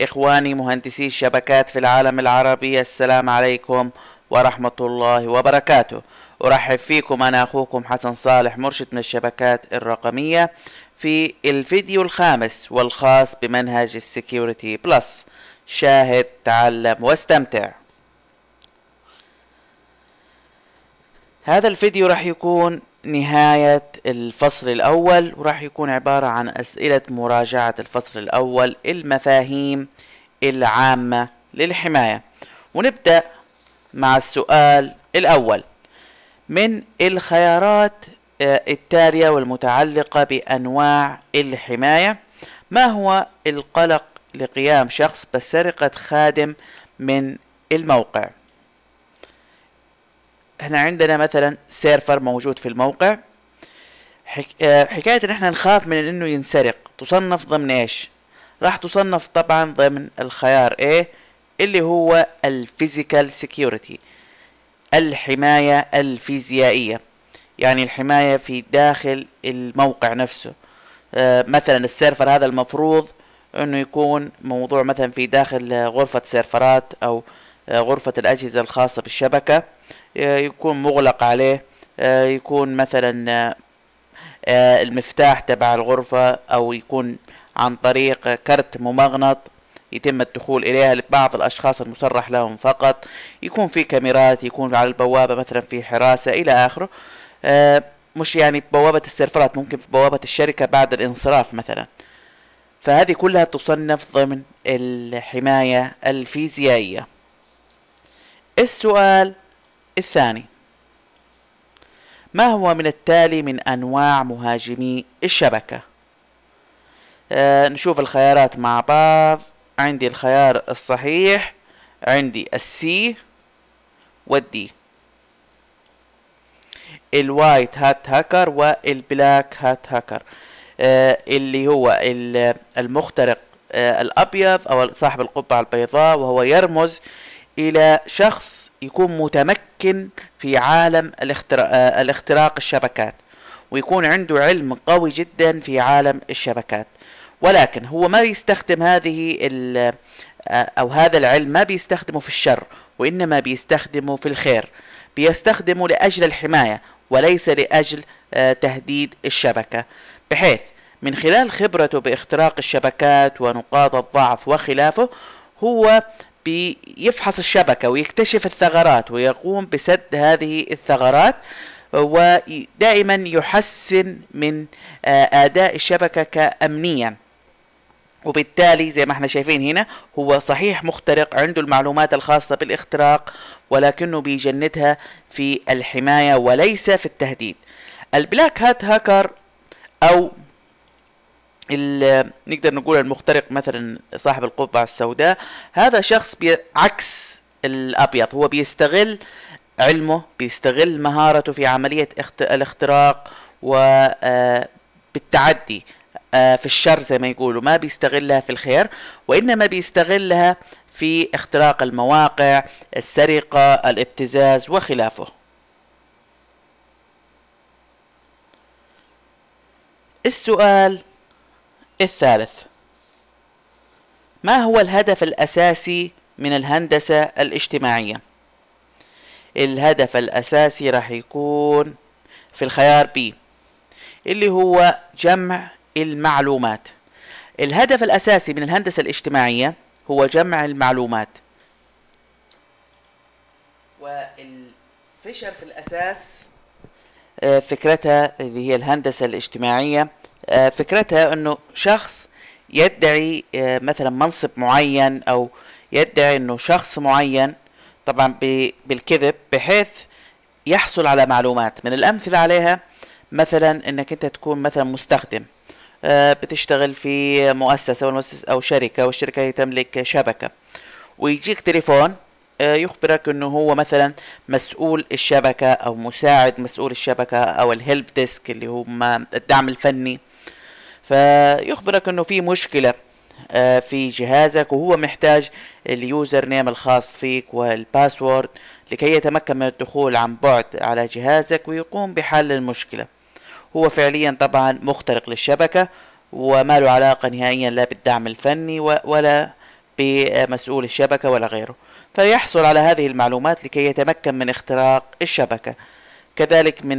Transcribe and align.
إخواني 0.00 0.54
مهندسي 0.54 1.06
الشبكات 1.06 1.70
في 1.70 1.78
العالم 1.78 2.20
العربي 2.20 2.80
السلام 2.80 3.30
عليكم 3.30 3.90
ورحمة 4.30 4.72
الله 4.80 5.28
وبركاته. 5.28 6.02
أرحب 6.44 6.76
فيكم 6.78 7.22
أنا 7.22 7.42
أخوكم 7.42 7.84
حسن 7.84 8.14
صالح 8.14 8.58
مرشد 8.58 8.86
من 8.92 8.98
الشبكات 8.98 9.72
الرقمية 9.72 10.52
في 10.96 11.34
الفيديو 11.44 12.02
الخامس 12.02 12.72
والخاص 12.72 13.34
بمنهج 13.42 13.96
ال 13.96 14.05
Security 14.05 14.76
Plus. 14.76 15.26
شاهد 15.66 16.26
تعلم 16.44 17.04
واستمتع. 17.04 17.70
هذا 21.44 21.68
الفيديو 21.68 22.06
راح 22.06 22.26
يكون 22.26 22.80
نهاية 23.04 23.82
الفصل 24.06 24.68
الأول 24.68 25.34
وراح 25.36 25.62
يكون 25.62 25.90
عبارة 25.90 26.26
عن 26.26 26.48
أسئلة 26.48 27.00
مراجعة 27.08 27.74
الفصل 27.78 28.20
الأول 28.20 28.76
المفاهيم 28.86 29.88
العامة 30.42 31.28
للحماية. 31.54 32.22
ونبدأ 32.74 33.22
مع 33.94 34.16
السؤال 34.16 34.94
الأول. 35.16 35.64
من 36.48 36.82
الخيارات 37.00 38.06
آه، 38.40 38.62
التالية 38.68 39.28
والمتعلقة 39.28 40.24
بأنواع 40.24 41.20
الحماية؟ 41.34 42.18
ما 42.70 42.84
هو 42.84 43.26
القلق 43.46 44.04
لقيام 44.34 44.88
شخص 44.88 45.26
بسرقة 45.34 45.90
خادم 45.94 46.54
من 46.98 47.36
الموقع؟ 47.72 48.30
إحنا 50.60 50.78
عندنا 50.78 51.16
مثلا 51.16 51.56
سيرفر 51.68 52.20
موجود 52.20 52.58
في 52.58 52.68
الموقع. 52.68 53.18
آه، 54.62 54.84
حكاية 54.84 55.20
إن 55.24 55.30
إحنا 55.30 55.50
نخاف 55.50 55.86
من 55.86 55.96
إنه 55.96 56.26
ينسرق 56.26 56.76
تصنف 56.98 57.46
ضمن 57.46 57.70
إيش؟ 57.70 58.08
راح 58.62 58.76
تصنف 58.76 59.26
طبعا 59.26 59.72
ضمن 59.72 60.08
الخيار 60.20 60.74
A 60.74 61.06
اللي 61.60 61.80
هو 61.80 62.26
ال 62.44 62.54
physical 62.54 63.30
security 63.30 63.98
الحماية 64.94 65.78
الفيزيائية. 65.94 67.00
يعني 67.58 67.82
الحماية 67.82 68.36
في 68.36 68.64
داخل 68.72 69.26
الموقع 69.44 70.12
نفسه. 70.12 70.52
آه، 71.14 71.44
مثلا 71.48 71.76
ال 71.76 71.84
server 71.84 72.30
هذا 72.30 72.46
المفروض 72.46 73.08
إنه 73.54 73.78
يكون 73.78 74.30
موضوع 74.42 74.82
مثلا 74.82 75.10
في 75.10 75.26
داخل 75.26 75.72
غرفة 75.72 76.22
سيرفرات 76.24 76.84
أو 77.02 77.22
غرفة 77.70 78.12
الأجهزة 78.18 78.60
الخاصة 78.60 79.02
بالشبكة 79.02 79.62
آه، 80.16 80.38
يكون 80.38 80.82
مغلق 80.82 81.22
عليه 81.24 81.62
يكون 82.24 82.76
مثلا 82.76 83.54
المفتاح 84.48 85.40
تبع 85.40 85.74
الغرفة 85.74 86.30
أو 86.30 86.72
يكون 86.72 87.16
عن 87.56 87.76
طريق 87.76 88.34
كرت 88.34 88.80
ممغنط 88.80 89.38
يتم 89.92 90.20
الدخول 90.20 90.64
إليها 90.64 90.94
لبعض 90.94 91.34
الأشخاص 91.34 91.80
المصرح 91.80 92.30
لهم 92.30 92.56
فقط. 92.56 93.04
يكون 93.42 93.68
في 93.68 93.84
كاميرات 93.84 94.44
يكون 94.44 94.74
على 94.74 94.88
البوابة 94.88 95.34
مثلا 95.34 95.60
في 95.60 95.82
حراسة 95.82 96.32
إلى 96.32 96.52
آخره. 96.52 96.88
آه، 97.44 97.82
مش 98.16 98.36
يعني 98.36 98.62
بوابة 98.72 99.02
السيرفرات 99.06 99.56
ممكن 99.56 99.76
في 99.76 99.86
بوابة 99.92 100.20
الشركة 100.24 100.66
بعد 100.66 100.92
الانصراف 100.92 101.54
مثلا. 101.54 101.86
فهذه 102.80 103.12
كلها 103.12 103.44
تصنف 103.44 104.06
ضمن 104.14 104.42
الحماية 104.66 105.96
الفيزيائية. 106.06 107.06
السؤال 108.58 109.34
الثاني. 109.98 110.44
ما 112.34 112.46
هو 112.46 112.74
من 112.74 112.86
التالي 112.86 113.42
من 113.42 113.60
أنواع 113.60 114.22
مهاجمي 114.22 115.04
الشبكة؟ 115.24 115.80
آه 117.32 117.68
نشوف 117.68 118.00
الخيارات 118.00 118.58
مع 118.58 118.80
بعض. 118.80 119.40
عندي 119.78 120.06
الخيار 120.06 120.62
الصحيح 120.68 121.54
عندي 122.08 122.48
السي 122.54 123.16
والدي 124.26 124.70
الوايت 127.14 127.78
هات 127.78 128.08
هاكر 128.08 128.50
والبلاك 128.50 129.56
هات 129.58 129.78
هاكر 129.88 130.22
آه 130.80 131.18
اللي 131.28 131.66
هو 131.66 132.00
المخترق 132.78 133.38
آه 133.72 134.00
الأبيض 134.02 134.68
أو 134.68 134.90
صاحب 134.92 135.20
القبعة 135.20 135.60
البيضاء 135.60 136.18
وهو 136.18 136.42
يرمز 136.42 137.00
إلى 137.58 137.98
شخص 138.06 138.70
يكون 138.82 139.18
متمكن 139.18 140.08
في 140.38 140.56
عالم 140.56 141.12
الاختراق, 141.22 141.68
آه 141.72 142.02
الاختراق 142.02 142.54
الشبكات 142.56 143.14
ويكون 143.70 144.06
عنده 144.06 144.40
علم 144.40 144.74
قوي 144.86 145.10
جدا 145.10 145.60
في 145.60 145.80
عالم 145.80 146.20
الشبكات. 146.30 146.86
ولكن 147.42 147.84
هو 147.84 148.08
ما 148.08 148.20
بيستخدم 148.20 148.82
هذه 148.82 149.38
أو 150.50 150.88
هذا 150.88 151.18
العلم 151.18 151.48
ما 151.48 151.62
بيستخدمه 151.62 152.20
في 152.20 152.28
الشر 152.28 152.64
وإنما 152.98 153.40
بيستخدمه 153.40 154.16
في 154.16 154.26
الخير. 154.26 154.68
بيستخدمه 155.16 155.88
لأجل 155.88 156.24
الحماية 156.24 156.82
وليس 157.10 157.48
لأجل 157.48 158.04
تهديد 158.60 159.14
الشبكة. 159.24 159.84
بحيث 160.30 160.60
من 161.02 161.14
خلال 161.14 161.50
خبرته 161.50 162.00
باختراق 162.00 162.54
الشبكات 162.58 163.40
ونقاط 163.40 163.94
الضعف 163.94 164.48
وخلافه 164.48 165.08
هو 165.64 166.02
بيفحص 166.44 167.38
الشبكة 167.38 167.88
ويكتشف 167.90 168.46
الثغرات 168.46 169.10
ويقوم 169.10 169.68
بسد 169.72 170.14
هذه 170.14 170.66
الثغرات 170.70 171.36
ودائما 171.92 173.14
يحسن 173.26 174.16
من 174.34 174.66
أداء 175.04 175.74
الشبكة 175.74 176.22
كأمنيا. 176.22 177.16
وبالتالي 178.24 178.90
زي 178.90 179.06
ما 179.06 179.12
إحنا 179.12 179.26
شايفين 179.26 179.62
هنا 179.62 179.86
هو 180.18 180.38
صحيح 180.38 180.84
مخترق 180.84 181.34
عنده 181.40 181.60
المعلومات 181.62 182.14
الخاصة 182.14 182.56
بالإختراق 182.56 183.32
ولكنه 183.70 184.20
بيجندها 184.20 184.96
في 185.30 185.60
الحماية 185.70 186.34
وليس 186.34 186.90
في 186.90 187.06
التهديد. 187.06 187.56
البلاك 188.14 188.62
هات 188.62 188.84
هاكر 188.84 189.30
أو 190.02 190.30
نقدر 192.46 192.74
نقول 192.74 192.96
المخترق 192.98 193.44
مثلا 193.50 193.98
صاحب 194.16 194.44
القبعة 194.44 194.82
السوداء 194.82 195.38
هذا 195.72 196.00
شخص 196.00 196.34
عكس 196.76 197.34
الأبيض 197.64 198.28
هو 198.34 198.48
بيستغل 198.48 199.18
علمه 199.78 200.22
بيستغل 200.38 201.02
مهارته 201.02 201.52
في 201.52 201.66
عملية 201.66 202.08
الاختراق 202.40 203.30
وبالتعدي 203.62 204.66
آه، 206.34 206.56
في 206.56 206.66
الشر 206.66 207.00
زي 207.00 207.18
ما 207.18 207.28
يقولوا 207.28 207.62
ما 207.62 207.76
بيستغلها 207.76 208.40
في 208.40 208.50
الخير 208.50 208.88
وإنما 209.28 209.66
بيستغلها 209.66 210.56
في 210.92 211.28
اختراق 211.34 211.82
المواقع 211.82 212.64
السرقة 212.96 213.74
الابتزاز 213.74 214.70
وخلافه. 214.70 215.26
السؤال 220.26 221.02
الثالث. 222.00 222.52
ما 224.44 224.56
هو 224.56 224.80
الهدف 224.80 225.22
الأساسي 225.22 226.10
من 226.38 226.56
الهندسة 226.56 227.22
الاجتماعية؟ 227.22 228.14
الهدف 229.56 230.16
الأساسي 230.16 230.90
راح 230.90 231.10
يكون 231.10 231.94
في 232.52 232.64
الخيار 232.64 233.06
بي 233.06 233.34
اللي 234.26 234.48
هو 234.48 235.00
جمع 235.18 235.70
المعلومات. 235.96 236.88
الهدف 237.60 238.02
الأساسي 238.02 238.52
من 238.52 238.62
الهندسة 238.62 239.00
الاجتماعية 239.00 239.74
هو 240.10 240.26
جمع 240.26 240.64
المعلومات. 240.64 241.28
والفيشر 244.00 245.50
في 245.52 245.62
الأساس 245.62 246.48
آه، 247.40 247.58
فكرتها 247.58 248.34
اللي 248.40 248.68
هي 248.68 248.74
الهندسة 248.74 249.26
الاجتماعية 249.26 250.08
فكرتها 250.48 251.32
أنه 251.32 251.58
شخص 251.74 252.26
يدعي 252.70 253.44
آه، 253.54 253.78
مثلا 253.78 254.10
منصب 254.10 254.50
معين 254.56 255.22
أو 255.22 255.50
يدعي 255.92 256.36
أنه 256.36 256.56
شخص 256.58 256.98
معين 256.98 257.54
طبعا 258.06 258.34
بالكذب 258.86 259.34
بحيث 259.52 259.88
يحصل 260.66 261.06
على 261.06 261.26
معلومات. 261.26 261.84
من 261.84 261.92
الأمثلة 261.92 262.38
عليها 262.38 262.80
مثلا 263.32 263.88
أنك 263.88 264.12
أنت 264.12 264.26
تكون 264.26 264.62
مثلا 264.62 264.84
مستخدم 264.84 265.44
آه، 266.04 266.32
بتشتغل 266.32 266.94
في 266.94 267.52
مؤسسة 267.52 268.06
والمؤسسة 268.06 268.52
أو 268.52 268.60
شركة 268.60 269.06
والشركة 269.06 269.50
تملك 269.50 270.02
شبكة. 270.02 270.50
ويجيك 271.18 271.60
تليفون 271.60 272.14
آه، 272.60 272.74
يخبرك 272.74 273.28
إنه 273.28 273.46
هو 273.46 273.74
مثلا 273.74 274.12
مسؤول 274.48 275.04
الشبكة 275.12 275.72
أو 275.72 275.94
مساعد 275.94 276.60
مسؤول 276.60 276.90
الشبكة 276.90 277.38
أو 277.38 277.72
ال 277.72 277.79
help 277.79 278.06
desk 278.16 278.50
اللي 278.50 278.66
هم 278.66 279.02
الدعم 279.34 279.68
الفني. 279.68 280.20
فيخبرك 281.08 282.08
إنه 282.08 282.22
في 282.22 282.40
مشكلة 282.40 282.94
آه، 283.50 283.80
في 283.80 284.08
جهازك 284.08 284.72
وهو 284.72 284.96
محتاج 284.96 285.50
ال 285.88 286.46
username 286.46 286.68
الخاص 286.68 287.12
فيك 287.12 287.54
وال 287.54 287.73
password 287.73 288.48
لكي 288.92 289.12
يتمكن 289.12 289.56
من 289.56 289.66
الدخول 289.66 290.16
عن 290.16 290.36
بعد 290.42 290.64
على 290.80 291.06
جهازك 291.06 291.68
ويقوم 291.68 292.14
بحل 292.14 292.52
المشكلة. 292.52 293.06
هو 293.76 293.88
فعليا 293.88 294.36
طبعا 294.40 294.78
مخترق 294.82 295.30
للشبكة 295.30 295.88
وما 296.32 296.80
له 296.80 296.90
علاقة 296.90 297.28
نهائيا 297.28 297.70
لا 297.70 297.84
بالدعم 297.84 298.26
الفني 298.26 298.80
ولا 299.04 299.50
بمسؤول 299.98 300.84
الشبكة 300.84 301.30
ولا 301.30 301.46
غيره. 301.46 301.74
فيحصل 302.14 302.64
على 302.64 302.80
هذه 302.80 303.06
المعلومات 303.06 303.64
لكي 303.64 303.86
يتمكن 303.86 304.34
من 304.34 304.50
اختراق 304.50 305.04
الشبكة. 305.22 305.74
كذلك 306.36 306.84
من 306.84 306.98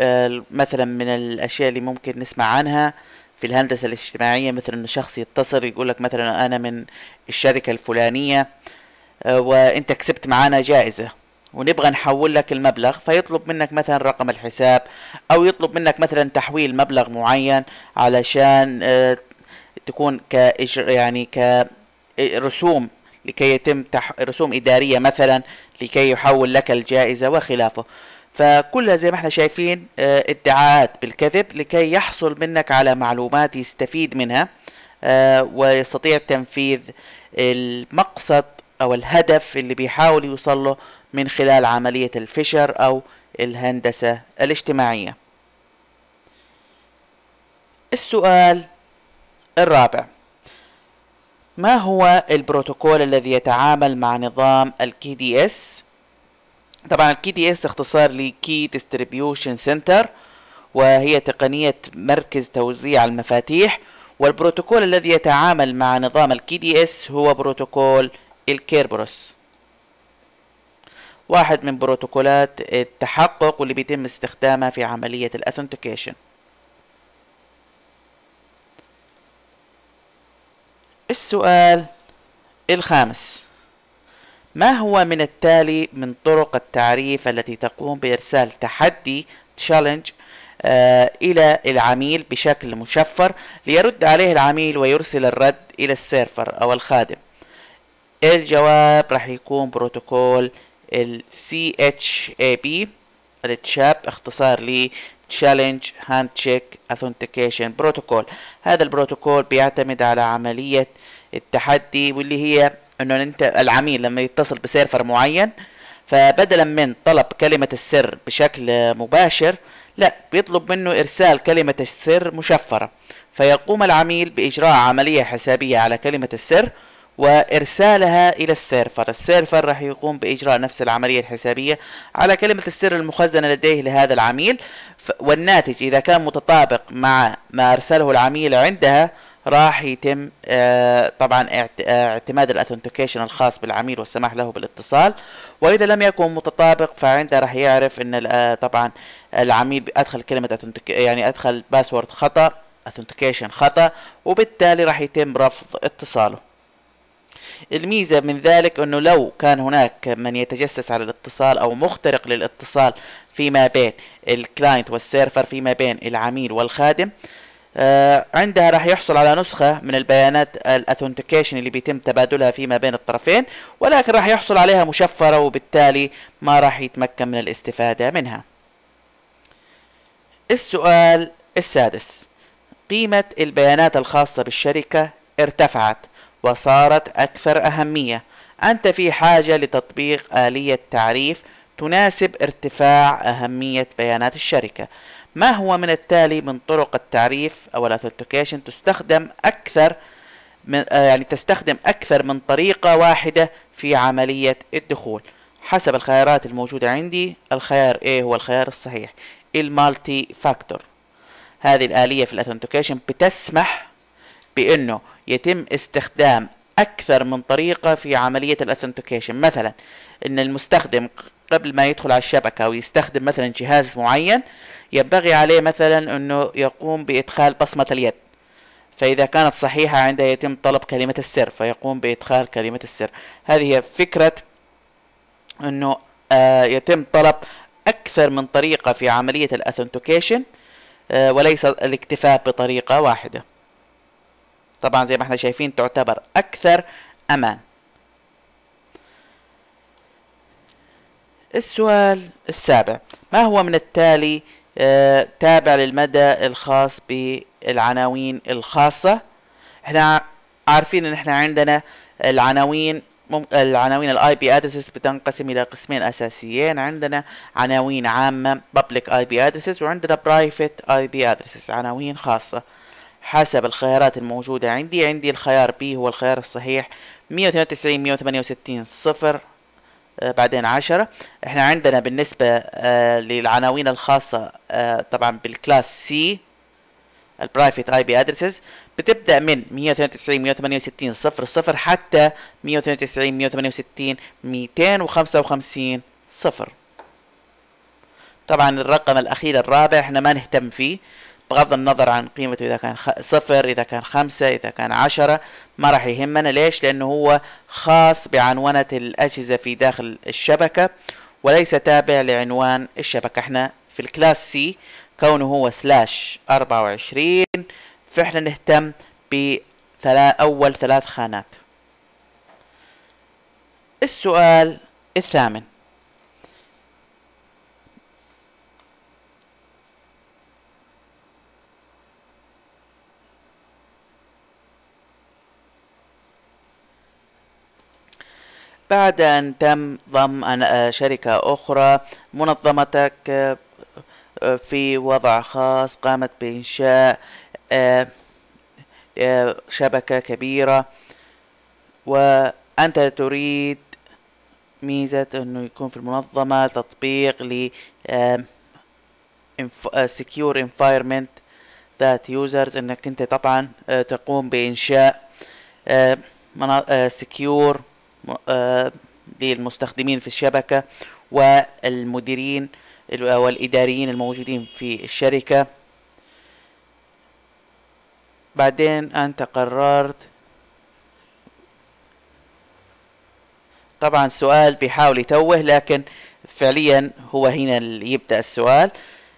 مثلا 0.00 0.84
من 0.84 1.08
الأشياء 1.08 1.68
اللي 1.68 1.80
ممكن 1.80 2.18
نسمع 2.18 2.44
عنها 2.44 2.94
في 3.38 3.46
الهندسة 3.46 3.86
الاجتماعية 3.86 4.52
مثل 4.52 4.72
أن 4.72 4.86
شخص 4.86 5.18
يتصل 5.18 5.64
يقول 5.64 5.88
لك 5.88 6.00
مثلا 6.00 6.46
أنا 6.46 6.58
من 6.58 6.84
الشركة 7.28 7.70
الفلانية 7.70 8.48
آه، 9.22 9.40
وأنت 9.40 9.92
كسبت 9.92 10.26
معانا 10.26 10.60
جائزة 10.60 11.12
ونبغى 11.54 11.90
نحول 11.90 12.34
لك 12.34 12.52
المبلغ 12.52 12.98
فيطلب 12.98 13.48
منك 13.48 13.72
مثلا 13.72 13.96
رقم 13.96 14.30
الحساب 14.30 14.82
أو 15.30 15.44
يطلب 15.44 15.74
منك 15.74 16.00
مثلا 16.00 16.30
تحويل 16.30 16.76
مبلغ 16.76 17.10
معين 17.10 17.62
علشان 17.96 18.80
آه، 18.82 19.18
تكون 19.86 20.20
كإجر 20.30 20.88
يعني 20.88 21.24
كرسوم 22.18 22.88
لكي 23.24 23.54
يتم 23.54 23.82
تح... 23.82 24.12
رسوم 24.20 24.52
إدارية 24.52 24.98
مثلا 24.98 25.42
لكي 25.82 26.10
يحول 26.10 26.54
لك 26.54 26.70
الجائزة 26.70 27.28
وخلافه. 27.28 27.84
فكلها 28.34 28.96
زي 28.96 29.10
ما 29.10 29.16
إحنا 29.16 29.28
شايفين 29.28 29.86
آه 29.98 30.24
ادعاءات 30.28 30.90
بالكذب 31.02 31.46
لكي 31.54 31.92
يحصل 31.92 32.36
منك 32.40 32.72
على 32.72 32.94
معلومات 32.94 33.56
يستفيد 33.56 34.16
منها 34.16 34.48
آه 35.04 35.42
ويستطيع 35.42 36.18
تنفيذ 36.18 36.80
المقصد 37.38 38.44
أو 38.82 38.94
الهدف 38.94 39.56
اللي 39.56 39.74
بيحاول 39.74 40.24
يوصل 40.24 40.64
له 40.64 40.76
من 41.12 41.28
خلال 41.28 41.64
عملية 41.64 42.10
الفشر 42.16 42.74
أو 42.84 43.02
الهندسة 43.40 44.20
الاجتماعية. 44.40 45.16
السؤال 47.92 48.64
الرابع. 49.58 50.04
ما 51.58 51.74
هو 51.76 52.24
البروتوكول 52.30 53.02
الذي 53.02 53.32
يتعامل 53.32 53.96
مع 53.98 54.16
نظام 54.16 54.72
KDS 55.14 55.81
طبعا 56.90 57.10
ال 57.10 57.30
KDS 57.30 57.64
اختصار 57.66 58.10
ل 58.12 58.26
Key 58.26 58.66
Distribution 58.66 59.56
Center 59.56 60.08
وهي 60.74 61.20
تقنية 61.20 61.74
مركز 61.94 62.48
توزيع 62.48 63.04
المفاتيح 63.04 63.80
والبروتوكول 64.18 64.82
الذي 64.82 65.08
يتعامل 65.10 65.74
مع 65.74 65.98
نظام 65.98 66.32
ال 66.32 66.58
KDS 66.58 67.10
هو 67.10 67.34
بروتوكول 67.34 68.10
ال 68.48 68.57
Kerberos 68.57 69.26
واحد 71.28 71.64
من 71.64 71.78
بروتوكولات 71.78 72.60
التحقق 72.60 73.60
واللي 73.60 73.74
بيتم 73.74 74.04
استخدامها 74.04 74.70
في 74.70 74.84
عملية 74.84 75.30
ال 75.34 75.39
authentication 75.39 76.12
السؤال 81.10 81.84
الخامس. 82.70 83.44
ما 84.54 84.70
هو 84.70 85.04
من 85.04 85.20
التالي 85.20 85.88
من 85.92 86.14
طرق 86.24 86.56
التعريف 86.56 87.28
التي 87.28 87.56
تقوم 87.56 87.98
بإرسال 87.98 88.58
تحدي 88.60 89.26
challenge 89.56 90.10
آه 90.62 91.12
إلى 91.22 91.58
العميل 91.66 92.24
بشكل 92.30 92.76
مشفر 92.76 93.32
ليرد 93.66 94.04
عليه 94.04 94.32
العميل 94.32 94.78
ويرسل 94.78 95.24
الرد 95.24 95.56
إلى 95.80 95.92
السيرفر 95.92 96.62
أو 96.62 96.72
الخادم. 96.72 97.16
الجواب 98.24 99.06
راح 99.12 99.28
يكون 99.28 99.70
بروتوكول 99.70 100.50
ال 100.92 101.22
CHAP 101.50 102.88
ال 103.44 103.54
CHAP 103.54 103.96
اختصار 104.04 104.60
ل 104.60 104.90
Challenge 105.40 105.86
Handshake 106.10 106.94
Authentication 106.94 107.70
Protocol. 107.82 108.24
هذا 108.62 108.82
البروتوكول 108.82 109.42
بيعتمد 109.42 110.02
على 110.02 110.20
عملية 110.20 110.86
التحدي 111.34 112.12
واللي 112.12 112.42
هي 112.42 112.72
إنه 113.02 113.22
أنت 113.22 113.42
العميل 113.42 114.02
لما 114.02 114.20
يتصل 114.20 114.58
ب 114.58 114.65
server 114.65 115.04
معين 115.04 115.50
فبدلا 116.06 116.64
من 116.64 116.94
طلب 117.04 117.24
كلمة 117.40 117.68
السر 117.72 118.18
بشكل 118.26 118.94
مباشر 118.94 119.54
لا 119.96 120.14
بيطلب 120.32 120.72
منه 120.72 120.90
إرسال 120.90 121.38
كلمة 121.38 121.74
السر 121.80 122.34
مشفرة. 122.34 122.90
فيقوم 123.32 123.82
العميل 123.82 124.30
بإجراء 124.30 124.72
عملية 124.72 125.22
حسابية 125.22 125.78
على 125.78 125.98
كلمة 125.98 126.28
السر 126.32 126.68
وإرسالها 127.18 128.36
إلى 128.36 128.52
ال 128.52 128.59
server. 128.59 129.08
ال 129.08 129.16
server 129.16 129.64
راح 129.64 129.82
يقوم 129.82 130.18
بإجراء 130.18 130.60
نفس 130.60 130.82
العملية 130.82 131.20
الحسابية 131.20 131.78
على 132.14 132.36
كلمة 132.36 132.62
السر 132.66 132.96
المخزنة 132.96 133.48
لديه 133.48 133.82
لهذا 133.82 134.14
العميل. 134.14 134.60
والناتج 135.20 135.74
إذا 135.80 136.00
كان 136.00 136.24
متطابق 136.24 136.80
مع 136.90 137.36
ما 137.50 137.72
أرسله 137.72 138.10
العميل 138.10 138.54
عندها 138.54 139.10
راح 139.46 139.82
يتم 139.82 140.30
آه، 140.46 141.12
طبعا 141.18 141.48
اعتماد 141.88 142.50
ال 142.50 142.55
authentication 142.55 143.22
الخاص 143.22 143.58
بالعميل 143.58 143.98
والسماح 143.98 144.34
له 144.34 144.52
بالاتصال. 144.52 145.14
وإذا 145.60 145.86
لم 145.86 146.02
يكن 146.02 146.34
متطابق 146.34 146.90
فعنده 146.96 147.38
راح 147.38 147.54
يعرف 147.54 148.00
إن 148.00 148.26
آه، 148.26 148.54
طبعا 148.54 148.90
العميل 149.38 149.84
أدخل 149.96 150.22
كلمة 150.22 150.58
يعني 150.88 151.28
أدخل 151.28 151.64
password 151.70 152.10
خطأ 152.10 152.50
authentication 152.86 153.48
خطأ 153.48 153.90
وبالتالي 154.24 154.84
راح 154.84 155.00
يتم 155.00 155.36
رفض 155.36 155.66
اتصاله. 155.84 156.38
الميزة 157.72 158.20
من 158.20 158.40
ذلك 158.40 158.80
إنه 158.80 159.00
لو 159.00 159.32
كان 159.38 159.60
هناك 159.60 160.08
من 160.08 160.36
يتجسس 160.36 160.90
على 160.90 161.04
الاتصال 161.04 161.58
أو 161.58 161.74
مخترق 161.74 162.28
للاتصال 162.28 162.92
فيما 163.34 163.66
بين 163.66 163.92
ال 164.28 164.37
client 164.37 164.90
وال 164.90 165.04
server 165.04 165.44
فيما 165.44 165.72
بين 165.72 165.98
العميل 166.02 166.52
والخادم 166.52 167.04
آه 167.04 167.10
عندها 168.34 168.70
راح 168.70 168.86
يحصل 168.86 169.16
على 169.16 169.34
نسخة 169.34 169.80
من 169.82 169.94
البيانات 169.94 170.56
ال 170.56 170.63
authentication 170.63 171.58
اللي 171.58 171.70
بيتم 171.70 171.98
تبادلها 171.98 172.50
فيما 172.50 172.76
بين 172.76 172.94
الطرفين 172.94 173.44
ولكن 173.80 174.12
راح 174.12 174.26
يحصل 174.26 174.56
عليها 174.56 174.84
مشفرة 174.84 175.38
وبالتالي 175.38 176.10
ما 176.42 176.60
راح 176.60 176.80
يتمكن 176.80 177.28
من 177.28 177.38
الاستفادة 177.38 178.10
منها. 178.10 178.44
السؤال 180.50 181.30
السادس. 181.58 182.28
قيمة 182.90 183.24
البيانات 183.40 183.96
الخاصة 183.96 184.42
بالشركة 184.42 185.10
ارتفعت 185.40 185.98
وصارت 186.42 187.08
أكثر 187.08 187.66
أهمية. 187.66 188.22
أنت 188.64 188.88
في 188.88 189.12
حاجة 189.12 189.56
لتطبيق 189.56 190.36
آلية 190.36 190.80
تعريف 190.90 191.42
تناسب 191.78 192.36
ارتفاع 192.42 193.20
أهمية 193.28 193.88
بيانات 193.98 194.36
الشركة. 194.36 194.88
ما 195.34 195.50
هو 195.50 195.78
من 195.78 195.90
التالي 195.90 196.40
من 196.40 196.58
طرق 196.68 196.94
التعريف 196.94 197.68
أو 197.74 197.86
الاثنتيكيشن 197.86 198.64
تستخدم 198.64 199.28
أكثر 199.44 199.94
من 200.64 200.84
آه، 200.88 201.02
يعني 201.02 201.24
تستخدم 201.24 201.76
أكثر 201.86 202.22
من 202.22 202.40
طريقة 202.48 202.96
واحدة 202.96 203.50
في 203.76 203.96
عملية 203.96 204.56
الدخول. 204.74 205.22
حسب 205.62 205.94
الخيارات 205.94 206.46
الموجودة 206.46 206.90
عندي 206.90 207.36
الخيار 207.52 207.96
A 207.96 208.22
هو 208.22 208.34
الخيار 208.34 208.68
الصحيح 208.68 209.14
ال 209.56 210.28
multi-factor 210.40 210.82
هذه 211.60 211.84
الآلية 211.86 212.24
في 212.24 212.32
ال 212.32 212.36
authentication 212.36 212.98
بتسمح 213.08 213.86
بأنه 214.56 215.00
يتم 215.28 215.64
استخدام 215.72 216.48
أكثر 216.78 217.24
من 217.24 217.42
طريقة 217.42 217.94
في 217.94 218.16
عملية 218.16 218.56
ال 218.60 218.65
authentication 218.65 219.40
مثلا 219.40 219.72
أن 220.26 220.38
المستخدم 220.38 221.08
قبل 221.52 221.74
ما 221.74 221.86
يدخل 221.86 222.12
على 222.12 222.18
الشبكة 222.18 222.68
ويستخدم 222.68 223.24
مثلا 223.24 223.52
جهاز 223.56 223.98
معين 223.98 224.42
ينبغي 224.92 225.34
عليه 225.34 225.60
مثلا 225.60 226.16
أنه 226.16 226.50
يقوم 226.54 227.04
بإدخال 227.04 227.54
بصمة 227.54 227.86
اليد. 227.90 228.14
فإذا 228.96 229.26
كانت 229.26 229.54
صحيحة 229.54 229.98
عندها 229.98 230.26
يتم 230.26 230.56
طلب 230.62 230.84
كلمة 230.84 231.14
السر 231.18 231.50
فيقوم 231.50 232.00
بإدخال 232.00 232.46
كلمة 232.46 232.80
السر. 232.84 233.10
هذه 233.44 233.76
هي 233.76 233.82
فكرة 233.82 234.32
أنه 235.64 235.96
آه 236.32 236.64
يتم 236.64 237.04
طلب 237.12 237.34
أكثر 237.88 238.30
من 238.30 238.46
طريقة 238.46 238.92
في 238.92 239.08
عملية 239.08 239.48
الأثنتيكيشن 239.52 240.42
آه 241.10 241.32
وليس 241.32 241.64
الاكتفاء 241.64 242.42
بطريقة 242.46 243.00
واحدة. 243.00 243.44
طبعا 244.82 245.04
زي 245.04 245.16
ما 245.16 245.22
إحنا 245.22 245.36
شايفين 245.36 245.74
تعتبر 245.74 246.18
أكثر 246.36 246.84
أمان. 247.30 247.58
السؤال 251.54 252.28
السابع 252.48 252.98
ما 253.32 253.42
هو 253.42 253.62
من 253.62 253.74
التالي 253.74 254.42
آه 254.78 255.28
تابع 255.40 255.74
للمدى 255.74 256.46
الخاص 256.46 257.00
العناوين 257.68 258.40
الخاصة؟ 258.48 259.20
إحنا 259.86 260.20
عارفين 260.68 261.06
إن 261.06 261.12
إحنا 261.12 261.36
عندنا 261.36 261.82
العناوين. 262.24 263.02
العناوين 263.52 264.10
ال 264.10 264.34
IP 264.34 264.56
addresses 264.56 264.90
بتنقسم 264.90 265.50
إلى 265.50 265.62
قسمين 265.62 266.02
أساسيين. 266.02 266.78
عندنا 266.78 267.24
عناوين 267.56 268.06
عامة 268.06 268.60
public 268.78 269.12
IP 269.12 269.46
addresses 269.46 269.82
وعندنا 269.82 270.18
private 270.26 270.90
IP 270.90 271.30
addresses 271.32 271.70
عناوين 271.70 272.16
خاصة. 272.16 272.62
حسب 273.22 273.64
الخيارات 273.64 274.16
الموجودة. 274.16 274.72
عندي 274.72 275.06
عندي 275.06 275.30
الخيار 275.30 275.70
B 275.70 275.96
هو 275.96 276.08
الخيار 276.08 276.38
الصحيح. 276.38 276.88
192 277.30 278.02
168 278.02 278.84
صفر 278.84 279.40
آه، 280.20 280.30
بعدين 280.30 280.64
عشرة. 280.64 281.08
إحنا 281.46 281.62
عندنا 281.62 282.00
بالنسبة 282.00 282.46
آه، 282.46 283.20
للعناوين 283.20 283.88
الخاصة 283.88 284.52
آه، 284.70 285.00
طبعا 285.10 285.38
بال 285.44 285.62
class 285.62 286.08
C 286.08 286.38
ال 287.42 287.48
private 287.48 287.90
IP 287.90 288.20
addresses 288.20 288.60
بتبدأ 288.98 289.38
من 289.38 289.62
192 289.70 290.42
168 290.42 291.12
صفر 291.12 291.44
صفر 291.44 291.76
حتى 291.76 292.30
192 292.64 293.38
168 293.38 294.16
255 294.44 296.00
صفر. 296.30 296.72
طبعا 298.48 298.80
الرقم 298.80 299.18
الأخير 299.18 299.58
الرابع 299.58 299.98
إحنا 299.98 300.20
ما 300.20 300.32
نهتم 300.32 300.70
فيه. 300.70 300.98
بغض 301.52 301.72
النظر 301.72 302.10
عن 302.10 302.28
قيمته 302.28 302.66
إذا 302.66 302.76
كان 302.76 302.96
صفر 303.20 303.64
إذا 303.64 303.82
كان 303.82 304.02
خمسة 304.02 304.48
إذا 304.48 304.70
كان 304.70 304.92
عشرة 304.92 305.40
ما 305.78 305.90
راح 305.90 306.06
يهمنا. 306.06 306.48
ليش؟ 306.48 306.82
لأنه 306.82 307.04
هو 307.04 307.40
خاص 307.68 308.28
بعنونة 308.28 308.86
الأجهزة 308.92 309.56
في 309.56 309.74
داخل 309.74 310.18
الشبكة 310.26 310.90
وليس 311.42 311.70
تابع 311.70 312.20
لعنوان 312.20 312.88
الشبكة. 312.98 313.40
إحنا 313.40 313.72
في 313.94 314.00
ال 314.00 314.09
class 314.09 314.52
C 314.52 314.78
كونه 315.20 315.44
هو 315.44 315.70
slash 315.70 316.40
أربعة 316.50 316.82
وعشرين 316.82 317.44
فإحنا 318.10 318.40
نهتم 318.40 318.92
بأول 319.30 320.74
ثلاث 320.74 321.06
خانات. 321.06 321.46
السؤال 324.02 324.78
الثامن. 325.16 325.62
بعد 338.92 339.20
أن 339.20 339.58
تم 339.58 339.98
ضم 340.10 340.44
آه، 340.44 340.90
شركة 340.90 341.54
أخرى 341.54 342.00
منظمتك 342.34 343.12
آه، 343.28 343.58
آه، 344.42 344.56
في 344.56 344.98
وضع 344.98 345.40
خاص 345.40 345.96
قامت 345.96 346.30
بإنشاء 346.40 347.18
شبكة 349.68 350.18
كبيرة. 350.20 350.84
وأنت 352.06 352.98
تريد 353.16 353.78
ميزة 354.82 355.26
أنه 355.34 355.62
يكون 355.64 355.88
في 355.88 355.96
المنظمة 355.96 356.66
تطبيق 356.66 357.42
ل 357.42 357.70
secure 360.20 360.56
environment 360.56 361.32
that 362.02 362.28
users 362.28 362.76
أنك 362.76 363.06
أنت 363.06 363.22
طبعا 363.22 363.68
تقوم 364.08 364.48
بإنشاء 364.48 365.28
secure 367.20 367.91
للمستخدمين 369.40 370.20
في 370.20 370.26
الشبكة 370.26 370.84
والمديرين 371.32 372.68
والإداريين 373.22 374.10
الموجودين 374.10 374.66
في 374.76 375.04
الشركة. 375.04 375.66
بعدين 378.56 379.16
أنت 379.16 379.42
قررت 379.42 380.16
طبعا 384.00 384.28
سؤال 384.28 384.74
بيحاول 384.74 385.18
يتوه 385.18 385.60
لكن 385.60 386.02
فعليا 386.48 387.10
هو 387.30 387.46
هنا 387.46 387.76
اللي 387.76 388.12
يبدأ 388.12 388.38
السؤال. 388.38 388.90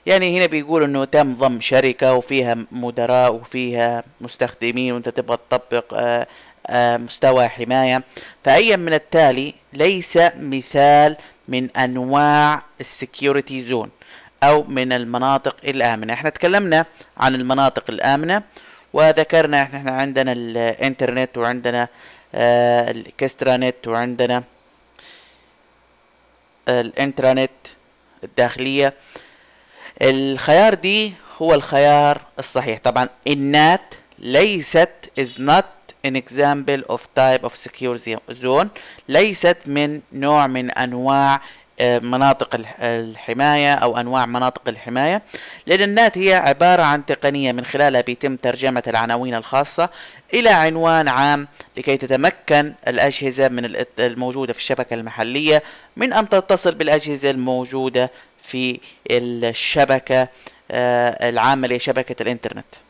يعني 0.06 0.38
هنا 0.38 0.46
بيقول 0.46 0.82
إنه 0.82 1.04
تم 1.04 1.34
ضم 1.34 1.60
شركة 1.60 2.14
وفيها 2.14 2.56
مدراء 2.72 3.34
وفيها 3.34 4.04
مستخدمين 4.20 4.92
وأنت 4.92 5.08
تبغى 5.08 5.38
تطبق 5.50 5.94
آه 5.94 5.98
آه، 5.98 6.26
مستوى 6.72 7.48
حماية. 7.48 8.02
فأي 8.44 8.76
من 8.76 8.94
التالي 8.94 9.54
ليس 9.72 10.18
مثال 10.36 11.16
من 11.48 11.70
أنواع 11.76 12.62
ال 12.80 12.89
security 12.89 13.64
zone 13.64 13.90
أو 14.42 14.62
من 14.62 14.92
المناطق 14.92 15.56
الآمنة. 15.64 16.12
إحنا 16.12 16.30
تكلمنا 16.30 16.86
عن 17.16 17.34
المناطق 17.34 17.84
الآمنة 17.88 18.42
وذكرنا 18.92 19.62
إحنا 19.62 19.90
عندنا 19.90 20.32
الإنترنت 20.32 21.38
وعندنا 21.38 21.88
آه 22.34 22.90
ال 22.90 23.01
extranet 23.01 23.88
وعندنا 23.88 24.42
الإنترنت 26.68 27.50
الداخلية. 28.24 28.94
الخيار 30.02 30.74
دي 30.74 31.12
هو 31.42 31.54
الخيار 31.54 32.20
الصحيح. 32.38 32.78
طبعا 32.84 33.08
النات 33.26 33.94
ليست 34.18 34.90
is 35.20 35.40
not 35.40 35.83
an 36.04 36.16
example 36.16 36.82
of 36.94 37.00
type 37.14 37.44
of 37.44 37.56
secure 37.56 37.98
zone. 38.32 38.66
ليست 39.08 39.56
من 39.66 40.00
نوع 40.12 40.46
من 40.46 40.70
أنواع 40.70 41.40
آه، 41.80 41.98
مناطق 41.98 42.60
الحماية 42.80 43.74
أو 43.74 44.00
أنواع 44.00 44.26
مناطق 44.26 44.62
الحماية. 44.68 45.22
لأن 45.66 45.80
النات 45.82 46.18
هي 46.18 46.34
عبارة 46.34 46.82
عن 46.82 47.06
تقنية 47.06 47.52
من 47.52 47.64
خلالها 47.64 48.00
بيتم 48.00 48.36
ترجمة 48.36 48.82
العناوين 48.86 49.34
الخاصة 49.34 49.88
إلى 50.34 50.50
عنوان 50.50 51.08
عام 51.08 51.48
لكي 51.76 51.96
تتمكن 51.96 52.74
الأجهزة 52.88 53.48
من 53.48 53.84
الموجودة 53.98 54.52
في 54.52 54.58
الشبكة 54.58 54.94
المحلية 54.94 55.62
من 55.96 56.12
أن 56.12 56.28
تتصل 56.28 56.74
بالأجهزة 56.74 57.30
الموجودة 57.30 58.10
في 58.42 58.80
الشبكة 59.10 60.28
آه، 60.70 61.28
العامة 61.28 61.68
لشبكة 61.68 62.22
الإنترنت. 62.22 62.83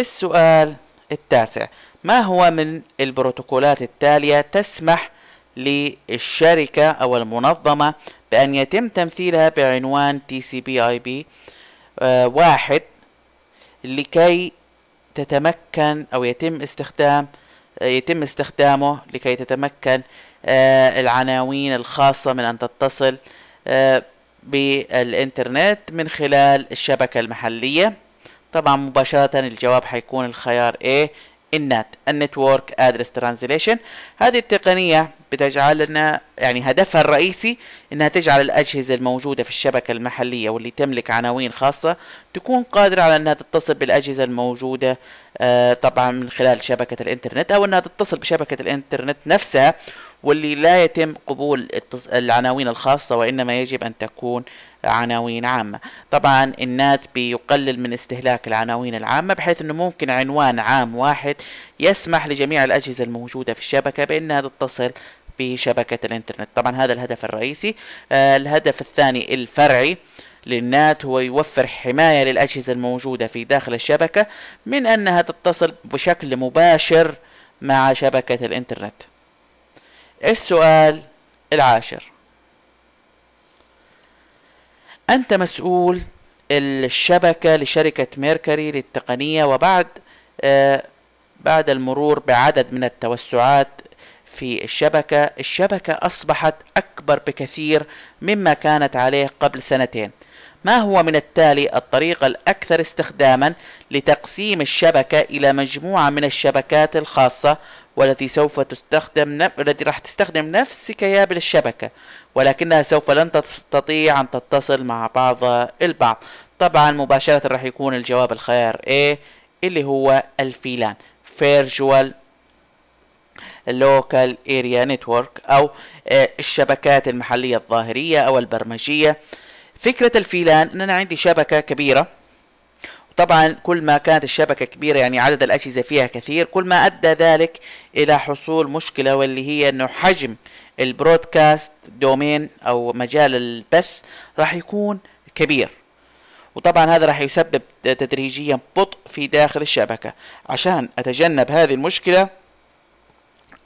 السؤال 0.00 0.74
التاسع. 1.12 1.66
ما 2.04 2.20
هو 2.20 2.50
من 2.50 2.82
البروتوكولات 3.00 3.82
التالية 3.82 4.40
تسمح 4.40 5.10
للشركة 5.56 6.90
أو 6.90 7.16
المنظمة 7.16 7.94
بأن 8.32 8.54
يتم 8.54 8.88
تمثيلها 8.88 9.48
بعنوان 9.48 10.20
TCP/IP 10.32 11.24
آه 12.00 12.26
واحد 12.26 12.82
لكي 13.84 14.52
تتمكن 15.14 16.06
أو 16.14 16.24
يتم 16.24 16.62
استخدام 16.62 17.26
آه 17.82 17.86
يتم 17.86 18.22
استخدامه 18.22 18.98
لكي 19.14 19.36
تتمكن 19.36 20.02
آه 20.44 21.00
العناوين 21.00 21.74
الخاصة 21.74 22.32
من 22.32 22.44
أن 22.44 22.58
تتصل 22.58 23.16
بالإنترنت 24.42 25.78
من 25.92 26.08
خلال 26.08 26.66
الشبكة 26.72 27.20
المحلية. 27.20 27.94
طبعا 28.52 28.76
مباشرة 28.76 29.38
الجواب 29.38 29.84
حيكون 29.84 30.24
الخيار 30.24 30.76
A 30.84 31.08
ال 31.54 31.62
NAT 31.62 31.86
ال 32.08 32.16
network 32.16 32.74
address 32.78 33.10
translation. 33.10 33.78
هذه 34.18 34.38
التقنية 34.38 35.10
بتجعلنا 35.32 36.20
يعني 36.38 36.70
هدفها 36.70 37.00
الرئيسي 37.00 37.58
إنها 37.92 38.08
تجعل 38.08 38.40
الأجهزة 38.40 38.94
الموجودة 38.94 39.42
في 39.42 39.50
الشبكة 39.50 39.92
المحلية 39.92 40.50
واللي 40.50 40.70
تملك 40.70 41.10
عناوين 41.10 41.52
خاصة 41.52 41.96
تكون 42.34 42.62
قادرة 42.62 43.02
على 43.02 43.16
إنها 43.16 43.34
تتصل 43.34 43.74
بالأجهزة 43.74 44.24
الموجودة 44.24 44.98
آه 45.38 45.72
طبعا 45.74 46.10
من 46.10 46.30
خلال 46.30 46.62
شبكة 46.64 47.02
الإنترنت 47.02 47.52
أو 47.52 47.64
إنها 47.64 47.80
تتصل 47.80 48.16
بشبكة 48.16 48.62
الإنترنت 48.62 49.16
نفسها. 49.26 49.74
واللي 50.22 50.54
لا 50.54 50.84
يتم 50.84 51.14
قبول 51.26 51.68
العناوين 52.12 52.68
الخاصة 52.68 53.16
وإنما 53.16 53.60
يجب 53.60 53.84
أن 53.84 53.98
تكون 53.98 54.44
عناوين 54.84 55.44
عامة. 55.44 55.80
طبعا 56.10 56.52
النات 56.60 57.00
بيقلل 57.14 57.80
من 57.80 57.92
استهلاك 57.92 58.48
العناوين 58.48 58.94
العامة 58.94 59.34
بحيث 59.34 59.60
أنه 59.60 59.74
ممكن 59.74 60.10
عنوان 60.10 60.58
عام 60.58 60.96
واحد 60.96 61.36
يسمح 61.80 62.26
لجميع 62.26 62.64
الأجهزة 62.64 63.04
الموجودة 63.04 63.54
في 63.54 63.60
الشبكة 63.60 64.04
بأنها 64.04 64.40
تتصل 64.40 64.90
بشبكة 65.38 66.06
الإنترنت. 66.06 66.48
طبعا 66.54 66.76
هذا 66.76 66.92
الهدف 66.92 67.24
الرئيسي. 67.24 67.74
آه 68.12 68.36
الهدف 68.36 68.80
الثاني 68.80 69.34
الفرعي 69.34 69.96
للنات 70.46 71.04
هو 71.04 71.20
يوفر 71.20 71.66
حماية 71.66 72.24
للأجهزة 72.24 72.72
الموجودة 72.72 73.26
في 73.26 73.44
داخل 73.44 73.74
الشبكة 73.74 74.26
من 74.66 74.86
أنها 74.86 75.22
تتصل 75.22 75.74
بشكل 75.84 76.36
مباشر 76.36 77.14
مع 77.62 77.92
شبكة 77.92 78.46
الإنترنت. 78.46 78.94
السؤال 80.24 81.02
العاشر. 81.52 82.12
أنت 85.10 85.34
مسؤول 85.34 86.00
الشبكة 86.50 87.56
لشركة 87.56 88.06
ميركوري 88.16 88.72
للتقنية 88.72 89.44
وبعد 89.44 89.86
آه 90.40 90.84
بعد 91.40 91.70
المرور 91.70 92.18
بعدد 92.18 92.72
من 92.72 92.84
التوسعات 92.84 93.68
في 94.26 94.64
الشبكة. 94.64 95.22
الشبكة 95.24 95.92
أصبحت 95.92 96.54
أكبر 96.76 97.18
بكثير 97.26 97.86
مما 98.22 98.54
كانت 98.54 98.96
عليه 98.96 99.30
قبل 99.40 99.62
سنتين. 99.62 100.10
ما 100.64 100.76
هو 100.76 101.02
من 101.02 101.16
التالي 101.16 101.76
الطريقة 101.76 102.26
الأكثر 102.26 102.80
استخداما 102.80 103.54
لتقسيم 103.90 104.60
الشبكة 104.60 105.20
إلى 105.20 105.52
مجموعة 105.52 106.10
من 106.10 106.24
الشبكات 106.24 106.96
الخاصة 106.96 107.56
والتي 107.96 108.28
سوف 108.28 108.60
تستخدم. 108.60 109.42
التي 109.58 109.84
راح 109.84 109.98
تستخدم 109.98 110.46
نفس 110.46 110.90
كيابل 110.90 111.36
الشبكة 111.36 111.90
ولكنها 112.34 112.82
سوف 112.82 113.10
لن 113.10 113.32
تستطيع 113.32 114.20
أن 114.20 114.30
تتصل 114.30 114.84
مع 114.84 115.10
بعض 115.14 115.68
البعض 115.82 116.24
طبعا 116.58 116.92
مباشرة 116.92 117.48
راح 117.48 117.64
يكون 117.64 117.94
الجواب 117.94 118.32
الخيار 118.32 118.76
A 118.76 119.16
اللي 119.64 119.84
هو 119.84 120.22
الفيلان 120.40 120.94
Virtual 121.40 122.06
Local 123.70 124.30
Area 124.48 124.86
Network 124.86 125.50
أو 125.50 125.70
آه، 126.08 126.28
الشبكات 126.38 127.08
المحلية 127.08 127.56
الظاهرية 127.56 128.20
أو 128.20 128.38
البرمجية 128.38 129.16
فكرة 129.80 130.12
الفيلان 130.16 130.68
أن 130.68 130.80
أنا 130.80 130.92
عندي 130.92 131.16
شبكة 131.16 131.60
كبيرة. 131.60 132.06
طبعا 133.16 133.56
كل 133.62 133.82
ما 133.82 133.98
كانت 133.98 134.24
الشبكة 134.24 134.64
كبيرة 134.64 134.98
يعني 134.98 135.18
عدد 135.18 135.42
الأجهزة 135.42 135.82
فيها 135.82 136.06
كثير 136.06 136.46
كل 136.46 136.64
ما 136.64 136.86
أدى 136.86 137.08
ذلك 137.08 137.58
إلى 137.96 138.18
حصول 138.18 138.70
مشكلة 138.70 139.16
واللي 139.16 139.48
هي 139.48 139.68
أنه 139.68 139.86
حجم 139.86 140.36
البرودكاست 140.80 141.72
دومين 141.88 142.48
أو 142.66 142.92
مجال 142.92 143.34
البث 143.34 144.00
راح 144.38 144.54
يكون 144.54 144.98
كبير. 145.34 145.68
وطبعا 146.54 146.96
هذا 146.96 147.06
راح 147.06 147.20
يسبب 147.20 147.62
تدريجيا 147.82 148.58
بطء 148.76 148.98
في 149.10 149.26
داخل 149.26 149.62
الشبكة. 149.62 150.12
عشان 150.48 150.88
أتجنب 150.98 151.50
هذه 151.50 151.74
المشكلة 151.74 152.28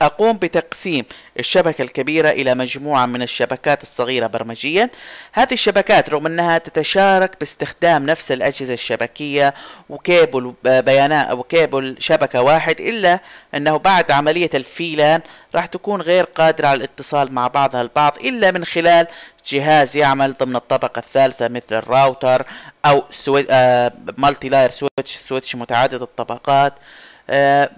أقوم 0.07 0.37
بتقسيم 0.37 1.05
الشبكة 1.39 1.83
الكبيرة 1.83 2.31
إلى 2.31 2.55
مجموعة 2.55 3.07
من 3.07 3.23
الشبكات 3.23 3.83
الصغيرة 3.83 4.27
برمجيا. 4.27 4.91
هذه 5.33 5.53
الشبكات 5.53 6.11
رغم 6.11 6.27
أنها 6.27 6.59
تتشارك 6.59 7.37
باستخدام 7.41 8.07
نفس 8.07 8.33
الأجهزة 8.33 8.75
الشبكية 8.75 9.55
وكيبل 9.89 10.55
بيانات 10.65 11.27
أو 11.29 11.43
كيبل 11.43 11.97
شبكة 11.99 12.43
واحد 12.43 12.81
إلا 12.81 13.19
أنه 13.55 13.77
بعد 13.77 14.11
عملية 14.11 14.51
الفيلان 14.55 15.21
راح 15.55 15.67
تكون 15.67 16.03
غير 16.03 16.25
قادرة 16.25 16.67
على 16.67 16.77
الاتصال 16.79 17.33
مع 17.33 17.49
بعضها 17.49 17.83
البعض 17.83 18.17
إلا 18.25 18.51
من 18.51 18.65
خلال 18.65 19.07
جهاز 19.47 19.97
يعمل 19.97 20.33
ضمن 20.33 20.57
الطبقة 20.57 20.99
الثالثة 20.99 21.49
مثل 21.49 21.65
الراوتر 21.73 22.47
أو 22.85 23.03
swi... 23.11 23.47
آه 23.51 23.93
multilayer 24.19 24.71
switch 24.71 25.19
switch 25.29 25.57
متعدد 25.57 26.03
الطبقات. 26.03 26.75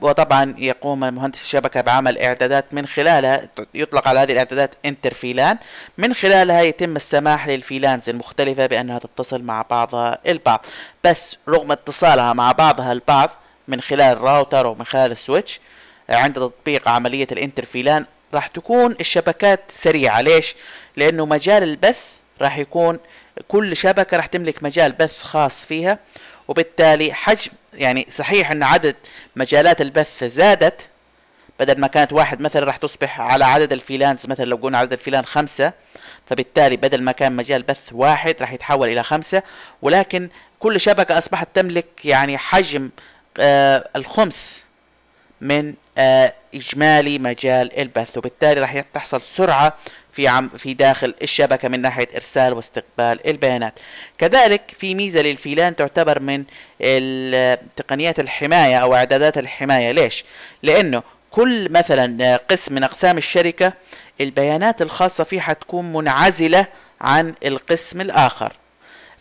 وطبعا 0.00 0.54
يقوم 0.58 1.00
مهندس 1.00 1.42
الشبكة 1.42 1.80
بعمل 1.80 2.18
إعدادات 2.18 2.64
من 2.72 2.86
خلالها 2.86 3.48
يطلق 3.74 4.08
على 4.08 4.20
هذه 4.20 4.32
الإعدادات 4.32 4.70
inter-VLAN. 4.84 5.58
من 5.98 6.14
خلالها 6.14 6.62
يتم 6.62 6.96
السماح 6.96 7.48
لل 7.48 7.65
VLANs 7.65 8.08
المختلفة 8.08 8.66
بأنها 8.66 8.98
تتصل 8.98 9.42
مع 9.42 9.62
بعضها 9.70 10.18
البعض. 10.26 10.66
بس 11.04 11.36
رغم 11.48 11.72
اتصالها 11.72 12.32
مع 12.32 12.52
بعضها 12.52 12.92
البعض 12.92 13.30
من 13.68 13.80
خلال 13.80 14.16
الراوتر 14.16 14.66
ومن 14.66 14.86
خلال 14.86 15.12
ال 15.12 15.19
switch 15.19 15.60
آه، 16.10 16.16
عند 16.16 16.34
تطبيق 16.34 16.88
عملية 16.88 17.26
ال 17.32 17.39
inter-VLAN 17.39 18.04
راح 18.34 18.46
تكون 18.46 18.96
الشبكات 19.00 19.60
سريعة. 19.72 20.20
ليش؟ 20.20 20.54
لأنه 20.96 21.26
مجال 21.26 21.62
البث 21.62 22.04
راح 22.40 22.58
يكون 22.58 22.98
كل 23.48 23.76
شبكة 23.76 24.16
راح 24.16 24.26
تملك 24.26 24.62
مجال 24.62 24.92
بث 24.92 25.22
خاص 25.22 25.64
فيها. 25.64 25.98
وبالتالي 26.48 27.12
حجم 27.12 27.50
يعني 27.74 28.06
صحيح 28.10 28.50
أن 28.50 28.62
عدد 28.62 28.96
مجالات 29.36 29.80
البث 29.80 30.24
زادت 30.24 30.88
بدل 31.60 31.80
ما 31.80 31.86
كانت 31.86 32.12
واحد 32.12 32.40
مثلا 32.40 32.66
راح 32.66 32.76
تصبح 32.76 33.20
على 33.20 33.44
عدد 33.44 33.72
الفيلانز 33.72 34.26
مثلا 34.26 34.44
لو 34.44 34.56
قلنا 34.56 34.78
عدد 34.78 34.92
الفيلان 34.92 35.24
خمسة 35.24 35.72
فبالتالي 36.26 36.76
بدل 36.76 37.02
ما 37.02 37.12
كان 37.12 37.36
مجال 37.36 37.62
بث 37.62 37.92
واحد 37.92 38.36
راح 38.40 38.52
يتحول 38.52 38.88
إلى 38.88 39.02
خمسة. 39.02 39.42
ولكن 39.82 40.28
كل 40.60 40.80
شبكة 40.80 41.18
أصبحت 41.18 41.48
تملك 41.54 42.04
يعني 42.04 42.38
حجم 42.38 42.90
آه 43.38 43.88
الخمس 43.96 44.62
من 45.40 45.74
آه 45.98 46.32
إجمالي 46.54 47.18
مجال 47.18 47.78
البث 47.80 48.18
وبالتالي 48.18 48.60
راح 48.60 48.80
تحصل 48.80 49.20
سرعة 49.20 49.74
في 50.16 50.28
عم 50.28 50.48
في 50.48 50.74
داخل 50.74 51.14
الشبكة 51.22 51.68
من 51.68 51.82
ناحية 51.82 52.08
إرسال 52.14 52.52
واستقبال 52.52 53.26
البيانات. 53.26 53.78
كذلك 54.18 54.74
في 54.78 54.94
ميزة 54.94 55.22
للفيلان 55.22 55.76
تعتبر 55.76 56.20
من 56.20 56.44
تقنيات 57.76 58.20
الحماية 58.20 58.76
أو 58.76 58.94
إعدادات 58.94 59.38
الحماية. 59.38 59.92
ليش؟ 59.92 60.24
لأنه 60.62 61.02
كل 61.30 61.72
مثلا 61.72 62.36
قسم 62.36 62.74
من 62.74 62.84
أقسام 62.84 63.18
الشركة 63.18 63.72
البيانات 64.20 64.82
الخاصة 64.82 65.24
فيه 65.24 65.40
حتكون 65.40 65.92
منعزلة 65.92 66.66
عن 67.00 67.34
القسم 67.44 68.00
الآخر. 68.00 68.52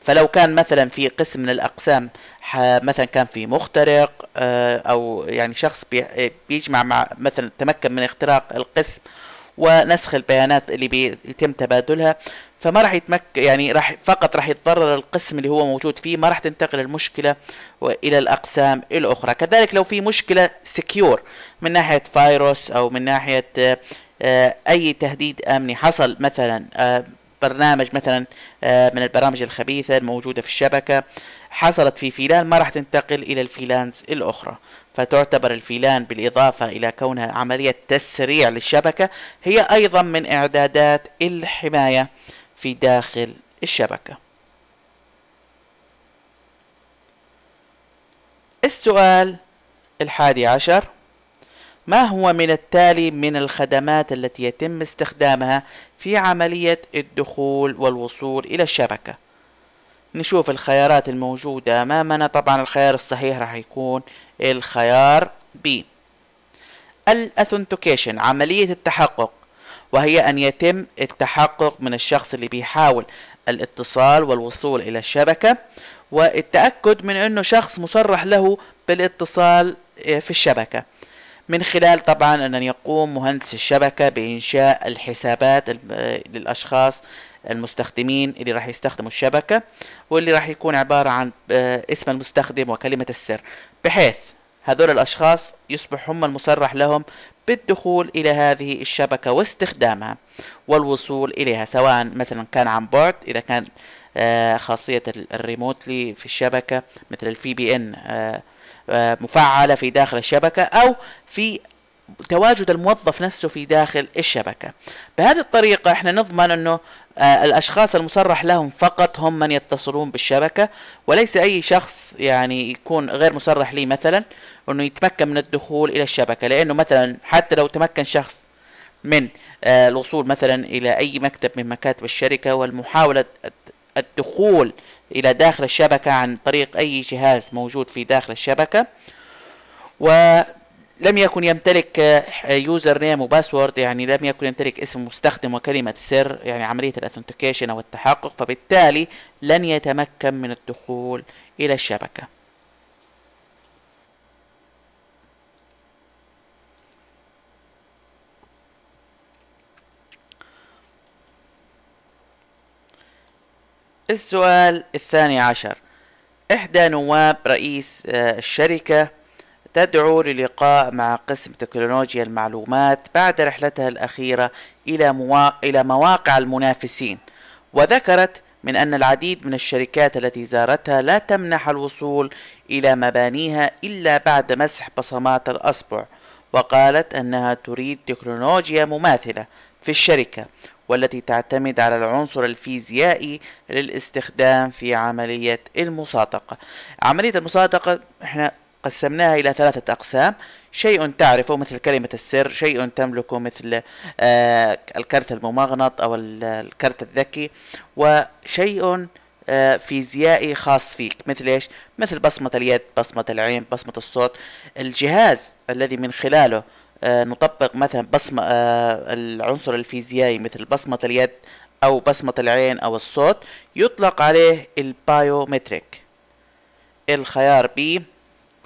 فلو 0.01 0.27
كان 0.27 0.55
مثلا 0.55 0.89
في 0.89 1.07
قسم 1.07 1.39
من 1.39 1.49
الأقسام 1.49 2.09
مثلا 2.57 3.05
كان 3.05 3.25
في 3.25 3.47
مخترق 3.47 4.29
آه، 4.37 4.77
أو 4.77 5.25
يعني 5.27 5.53
شخص 5.53 5.85
بيجمع 6.49 6.83
مع 6.83 7.09
مثلا 7.17 7.51
تمكن 7.57 7.91
من 7.91 8.03
اختراق 8.03 8.43
القسم 8.55 9.01
ونسخ 9.57 10.15
البيانات 10.15 10.69
اللي 10.69 10.87
بيتم 10.87 11.51
تبادلها. 11.51 12.15
فما 12.59 12.81
راح 12.81 12.93
يتمك 12.93 13.23
يعني 13.35 13.71
راح 13.71 13.95
فقط 14.03 14.35
راح 14.35 14.47
يتضرر 14.47 14.93
القسم 14.93 15.37
اللي 15.37 15.49
هو 15.49 15.65
موجود 15.65 15.99
فيه 15.99 16.17
ما 16.17 16.29
راح 16.29 16.39
تنتقل 16.39 16.79
المشكلة 16.79 17.35
إلى 18.03 18.17
الأقسام 18.17 18.81
الأخرى. 18.91 19.33
كذلك 19.33 19.75
لو 19.75 19.83
في 19.83 20.01
مشكلة 20.01 20.49
سكيور 20.63 21.21
من 21.61 21.71
ناحية 21.71 22.03
فيروس 22.13 22.71
أو 22.71 22.89
من 22.89 23.01
ناحية 23.01 23.45
آه، 24.21 24.55
أي 24.69 24.93
تهديد 24.93 25.41
أمني 25.47 25.75
حصل 25.75 26.17
مثلا 26.19 26.65
آه، 26.73 27.05
برنامج 27.41 27.87
مثلا 27.93 28.25
آه، 28.63 28.91
من 28.95 29.03
البرامج 29.03 29.41
الخبيثة 29.41 29.97
الموجودة 29.97 30.41
في 30.41 30.47
الشبكة 30.47 31.03
حصلت 31.49 31.97
في 31.97 32.11
فيلان 32.11 32.47
ما 32.47 32.57
راح 32.57 32.69
تنتقل 32.69 33.23
إلى 33.23 33.41
الفيلانز 33.41 34.03
الأخرى. 34.09 34.57
فتعتبر 34.97 35.51
الفيلان 35.51 36.03
بالإضافة 36.03 36.65
إلى 36.65 36.91
كونها 36.91 37.31
عملية 37.31 37.75
تسريع 37.87 38.49
للشبكة 38.49 39.09
هي 39.43 39.61
أيضا 39.61 40.01
من 40.01 40.31
إعدادات 40.31 41.01
الحماية 41.21 42.07
في 42.57 42.73
داخل 42.73 43.33
الشبكة. 43.63 44.17
السؤال 48.63 49.35
الحادي 50.01 50.47
عشر 50.47 50.85
ما 51.87 52.01
هو 52.01 52.33
من 52.33 52.51
التالي 52.51 53.11
من 53.11 53.35
الخدمات 53.35 54.11
التي 54.11 54.43
يتم 54.43 54.81
استخدامها 54.81 55.63
في 55.97 56.17
عملية 56.17 56.81
الدخول 56.95 57.75
والوصول 57.75 58.45
إلى 58.45 58.63
الشبكة؟ 58.63 59.24
نشوف 60.15 60.49
الخيارات 60.49 61.09
الموجودة. 61.09 61.81
أمامنا 61.81 62.27
طبعا 62.27 62.61
الخيار 62.61 62.95
الصحيح 62.95 63.37
راح 63.37 63.53
يكون 63.53 64.01
الخيار 64.41 65.29
B. 65.67 65.69
الأثنتيكيشن 67.09 68.19
عملية 68.19 68.71
التحقق 68.71 69.31
وهي 69.91 70.19
أن 70.19 70.37
يتم 70.37 70.85
التحقق 71.01 71.75
من 71.79 71.93
الشخص 71.93 72.33
اللي 72.33 72.47
بيحاول 72.47 73.05
الاتصال 73.49 74.23
والوصول 74.23 74.81
إلى 74.81 74.99
الشبكة 74.99 75.57
والتأكد 76.11 77.05
من 77.05 77.15
أنه 77.15 77.41
شخص 77.41 77.79
مصرح 77.79 78.23
له 78.23 78.57
بالاتصال 78.87 79.75
في 79.97 80.29
الشبكة. 80.29 80.83
من 81.49 81.63
خلال 81.63 81.99
طبعا 81.99 82.45
أن 82.45 82.63
يقوم 82.63 83.15
مهندس 83.15 83.53
الشبكة 83.53 84.09
بإنشاء 84.09 84.87
الحسابات 84.87 85.69
للأشخاص 86.33 87.01
المستخدمين 87.49 88.33
اللي 88.37 88.51
راح 88.51 88.67
يستخدموا 88.67 89.07
الشبكة 89.07 89.61
واللي 90.09 90.33
راح 90.33 90.49
يكون 90.49 90.75
عبارة 90.75 91.09
عن 91.09 91.31
آه، 91.51 91.85
اسم 91.91 92.11
المستخدم 92.11 92.69
وكلمة 92.69 93.05
السر. 93.09 93.41
بحيث 93.83 94.15
هذول 94.63 94.89
الأشخاص 94.89 95.53
يصبح 95.69 96.09
هم 96.09 96.25
المصرح 96.25 96.75
لهم 96.75 97.05
بالدخول 97.47 98.11
إلى 98.15 98.29
هذه 98.29 98.81
الشبكة 98.81 99.31
واستخدامها 99.31 100.17
والوصول 100.67 101.31
إليها 101.37 101.65
سواء 101.65 102.05
مثلا 102.05 102.45
كان 102.51 102.67
عن 102.67 102.87
بعد 102.87 103.15
إذا 103.27 103.39
كان 103.39 103.65
آه، 104.17 104.57
خاصية 104.57 105.03
الريموتلي 105.07 106.13
في 106.13 106.25
الشبكة 106.25 106.83
مثل 107.11 107.27
الفي 107.27 107.53
بي 107.53 107.75
ان 107.75 107.95
مفعلة 109.21 109.75
في 109.75 109.89
داخل 109.89 110.17
الشبكة 110.17 110.63
أو 110.63 110.95
في 111.27 111.59
تواجد 112.29 112.69
الموظف 112.69 113.21
نفسه 113.21 113.47
في 113.47 113.65
داخل 113.65 114.07
الشبكة. 114.17 114.71
بهذه 115.17 115.39
الطريقة 115.39 115.91
إحنا 115.91 116.11
نضمن 116.11 116.51
أنه 116.51 116.79
آه 117.17 117.45
الأشخاص 117.45 117.95
المصرح 117.95 118.45
لهم 118.45 118.71
فقط 118.77 119.19
هم 119.19 119.39
من 119.39 119.51
يتصلون 119.51 120.11
بالشبكة 120.11 120.69
وليس 121.07 121.37
أي 121.37 121.61
شخص 121.61 122.13
يعني 122.19 122.71
يكون 122.71 123.09
غير 123.09 123.33
مصرح 123.33 123.73
لي 123.73 123.85
مثلا 123.85 124.23
أنه 124.69 124.83
يتمكن 124.83 125.27
من 125.27 125.37
الدخول 125.37 125.89
إلى 125.89 126.03
الشبكة. 126.03 126.47
لأنه 126.47 126.73
مثلا 126.73 127.17
حتى 127.23 127.55
لو 127.55 127.67
تمكن 127.67 128.03
شخص 128.03 128.41
من 129.03 129.27
آه 129.63 129.87
الوصول 129.87 130.27
مثلا 130.27 130.65
إلى 130.65 130.97
أي 130.97 131.19
مكتب 131.19 131.51
من 131.55 131.69
مكاتب 131.69 132.05
الشركة 132.05 132.55
والمحاولة 132.55 133.25
الدخول 133.97 134.73
إلى 135.15 135.33
داخل 135.33 135.63
الشبكة 135.63 136.11
عن 136.11 136.37
طريق 136.45 136.77
أي 136.77 137.01
جهاز 137.01 137.49
موجود 137.53 137.89
في 137.89 138.03
داخل 138.03 138.33
الشبكة. 138.33 138.87
و 139.99 140.41
لم 140.99 141.17
يكن 141.17 141.43
يمتلك 141.43 142.23
username 142.49 143.01
و 143.01 143.21
password 143.21 143.77
يعني 143.77 144.05
لم 144.05 144.25
يكن 144.25 144.45
يمتلك 144.45 144.79
اسم 144.79 145.05
مستخدم 145.05 145.53
وكلمة 145.53 145.93
سر 145.97 146.39
يعني 146.43 146.63
عملية 146.63 146.93
ال 146.97 147.02
authentication 147.02 147.69
أو 147.69 147.79
التحقق 147.79 148.33
فبالتالي 148.37 149.07
لن 149.41 149.65
يتمكن 149.65 150.33
من 150.33 150.51
الدخول 150.51 151.23
إلى 151.59 151.73
الشبكة. 151.73 152.27
السؤال 164.09 164.83
الثاني 164.95 165.39
عشر. 165.39 165.77
إحدى 166.51 166.87
نواب 166.87 167.37
رئيس 167.47 168.03
آه، 168.05 168.37
الشركة 168.37 169.09
تدعو 169.75 170.21
للقاء 170.21 170.91
مع 170.91 171.15
قسم 171.15 171.51
تكنولوجيا 171.51 172.23
المعلومات 172.23 172.99
بعد 173.15 173.41
رحلتها 173.41 173.87
الأخيرة 173.87 174.51
إلى, 174.87 175.13
موا... 175.13 175.49
إلى 175.63 175.83
مواقع 175.83 176.37
المنافسين. 176.37 177.17
وذكرت 177.73 178.41
من 178.63 178.75
أن 178.75 178.93
العديد 178.93 179.47
من 179.47 179.53
الشركات 179.53 180.17
التي 180.17 180.45
زارتها 180.45 181.01
لا 181.01 181.17
تمنح 181.17 181.69
الوصول 181.69 182.29
إلى 182.69 182.95
مبانيها 182.95 183.71
إلا 183.83 184.17
بعد 184.17 184.53
مسح 184.53 184.89
بصمات 184.97 185.49
الأصبع 185.49 186.05
وقالت 186.53 187.15
أنها 187.15 187.53
تريد 187.53 187.99
تكنولوجيا 188.07 188.85
مماثلة 188.85 189.45
في 189.81 189.91
الشركة 189.91 190.45
والتي 190.89 191.21
تعتمد 191.21 191.79
على 191.79 191.95
العنصر 191.95 192.43
الفيزيائي 192.43 193.39
للاستخدام 193.69 194.69
في 194.69 194.95
عملية 194.95 195.59
المصادقة. 195.77 196.57
عملية 197.03 197.33
المصادقة 197.35 197.99
إحنا 198.23 198.51
قسمناها 198.85 199.35
إلى 199.35 199.53
ثلاثة 199.53 199.93
أقسام. 199.93 200.35
شيء 200.71 201.07
تعرفه 201.07 201.57
مثل 201.57 201.77
كلمة 201.77 202.09
السر 202.13 202.49
شيء 202.49 202.85
تملكه 202.85 203.39
مثل 203.39 203.81
آه 204.19 204.79
الكرت 204.97 205.31
الممغنط 205.31 206.01
أو 206.01 206.15
الكرت 206.15 207.03
الذكي 207.03 207.51
وشيء 207.97 209.07
آه 209.49 209.77
فيزيائي 209.77 210.55
خاص 210.55 210.95
فيك. 210.95 211.15
مثل 211.27 211.47
إيش؟ 211.47 211.69
مثل 211.99 212.19
بصمة 212.19 212.51
اليد 212.55 212.81
بصمة 212.97 213.25
العين 213.29 213.65
بصمة 213.71 213.93
الصوت. 213.97 214.37
الجهاز 214.79 215.55
الذي 215.69 215.97
من 215.97 216.11
خلاله 216.11 216.63
آه 217.03 217.23
نطبق 217.23 217.75
مثلا 217.75 218.07
بصمة 218.13 218.43
العنصر 218.43 219.73
الفيزيائي 219.73 220.39
مثل 220.39 220.65
بصمة 220.65 220.99
اليد 221.03 221.31
أو 221.83 221.99
بصمة 221.99 222.33
العين 222.39 222.79
أو 222.79 222.95
الصوت 222.95 223.37
يطلق 223.75 224.21
عليه 224.21 224.67
ال 224.77 224.88
biometric. 224.88 226.01
الخيار 227.09 227.67
B 227.67 228.03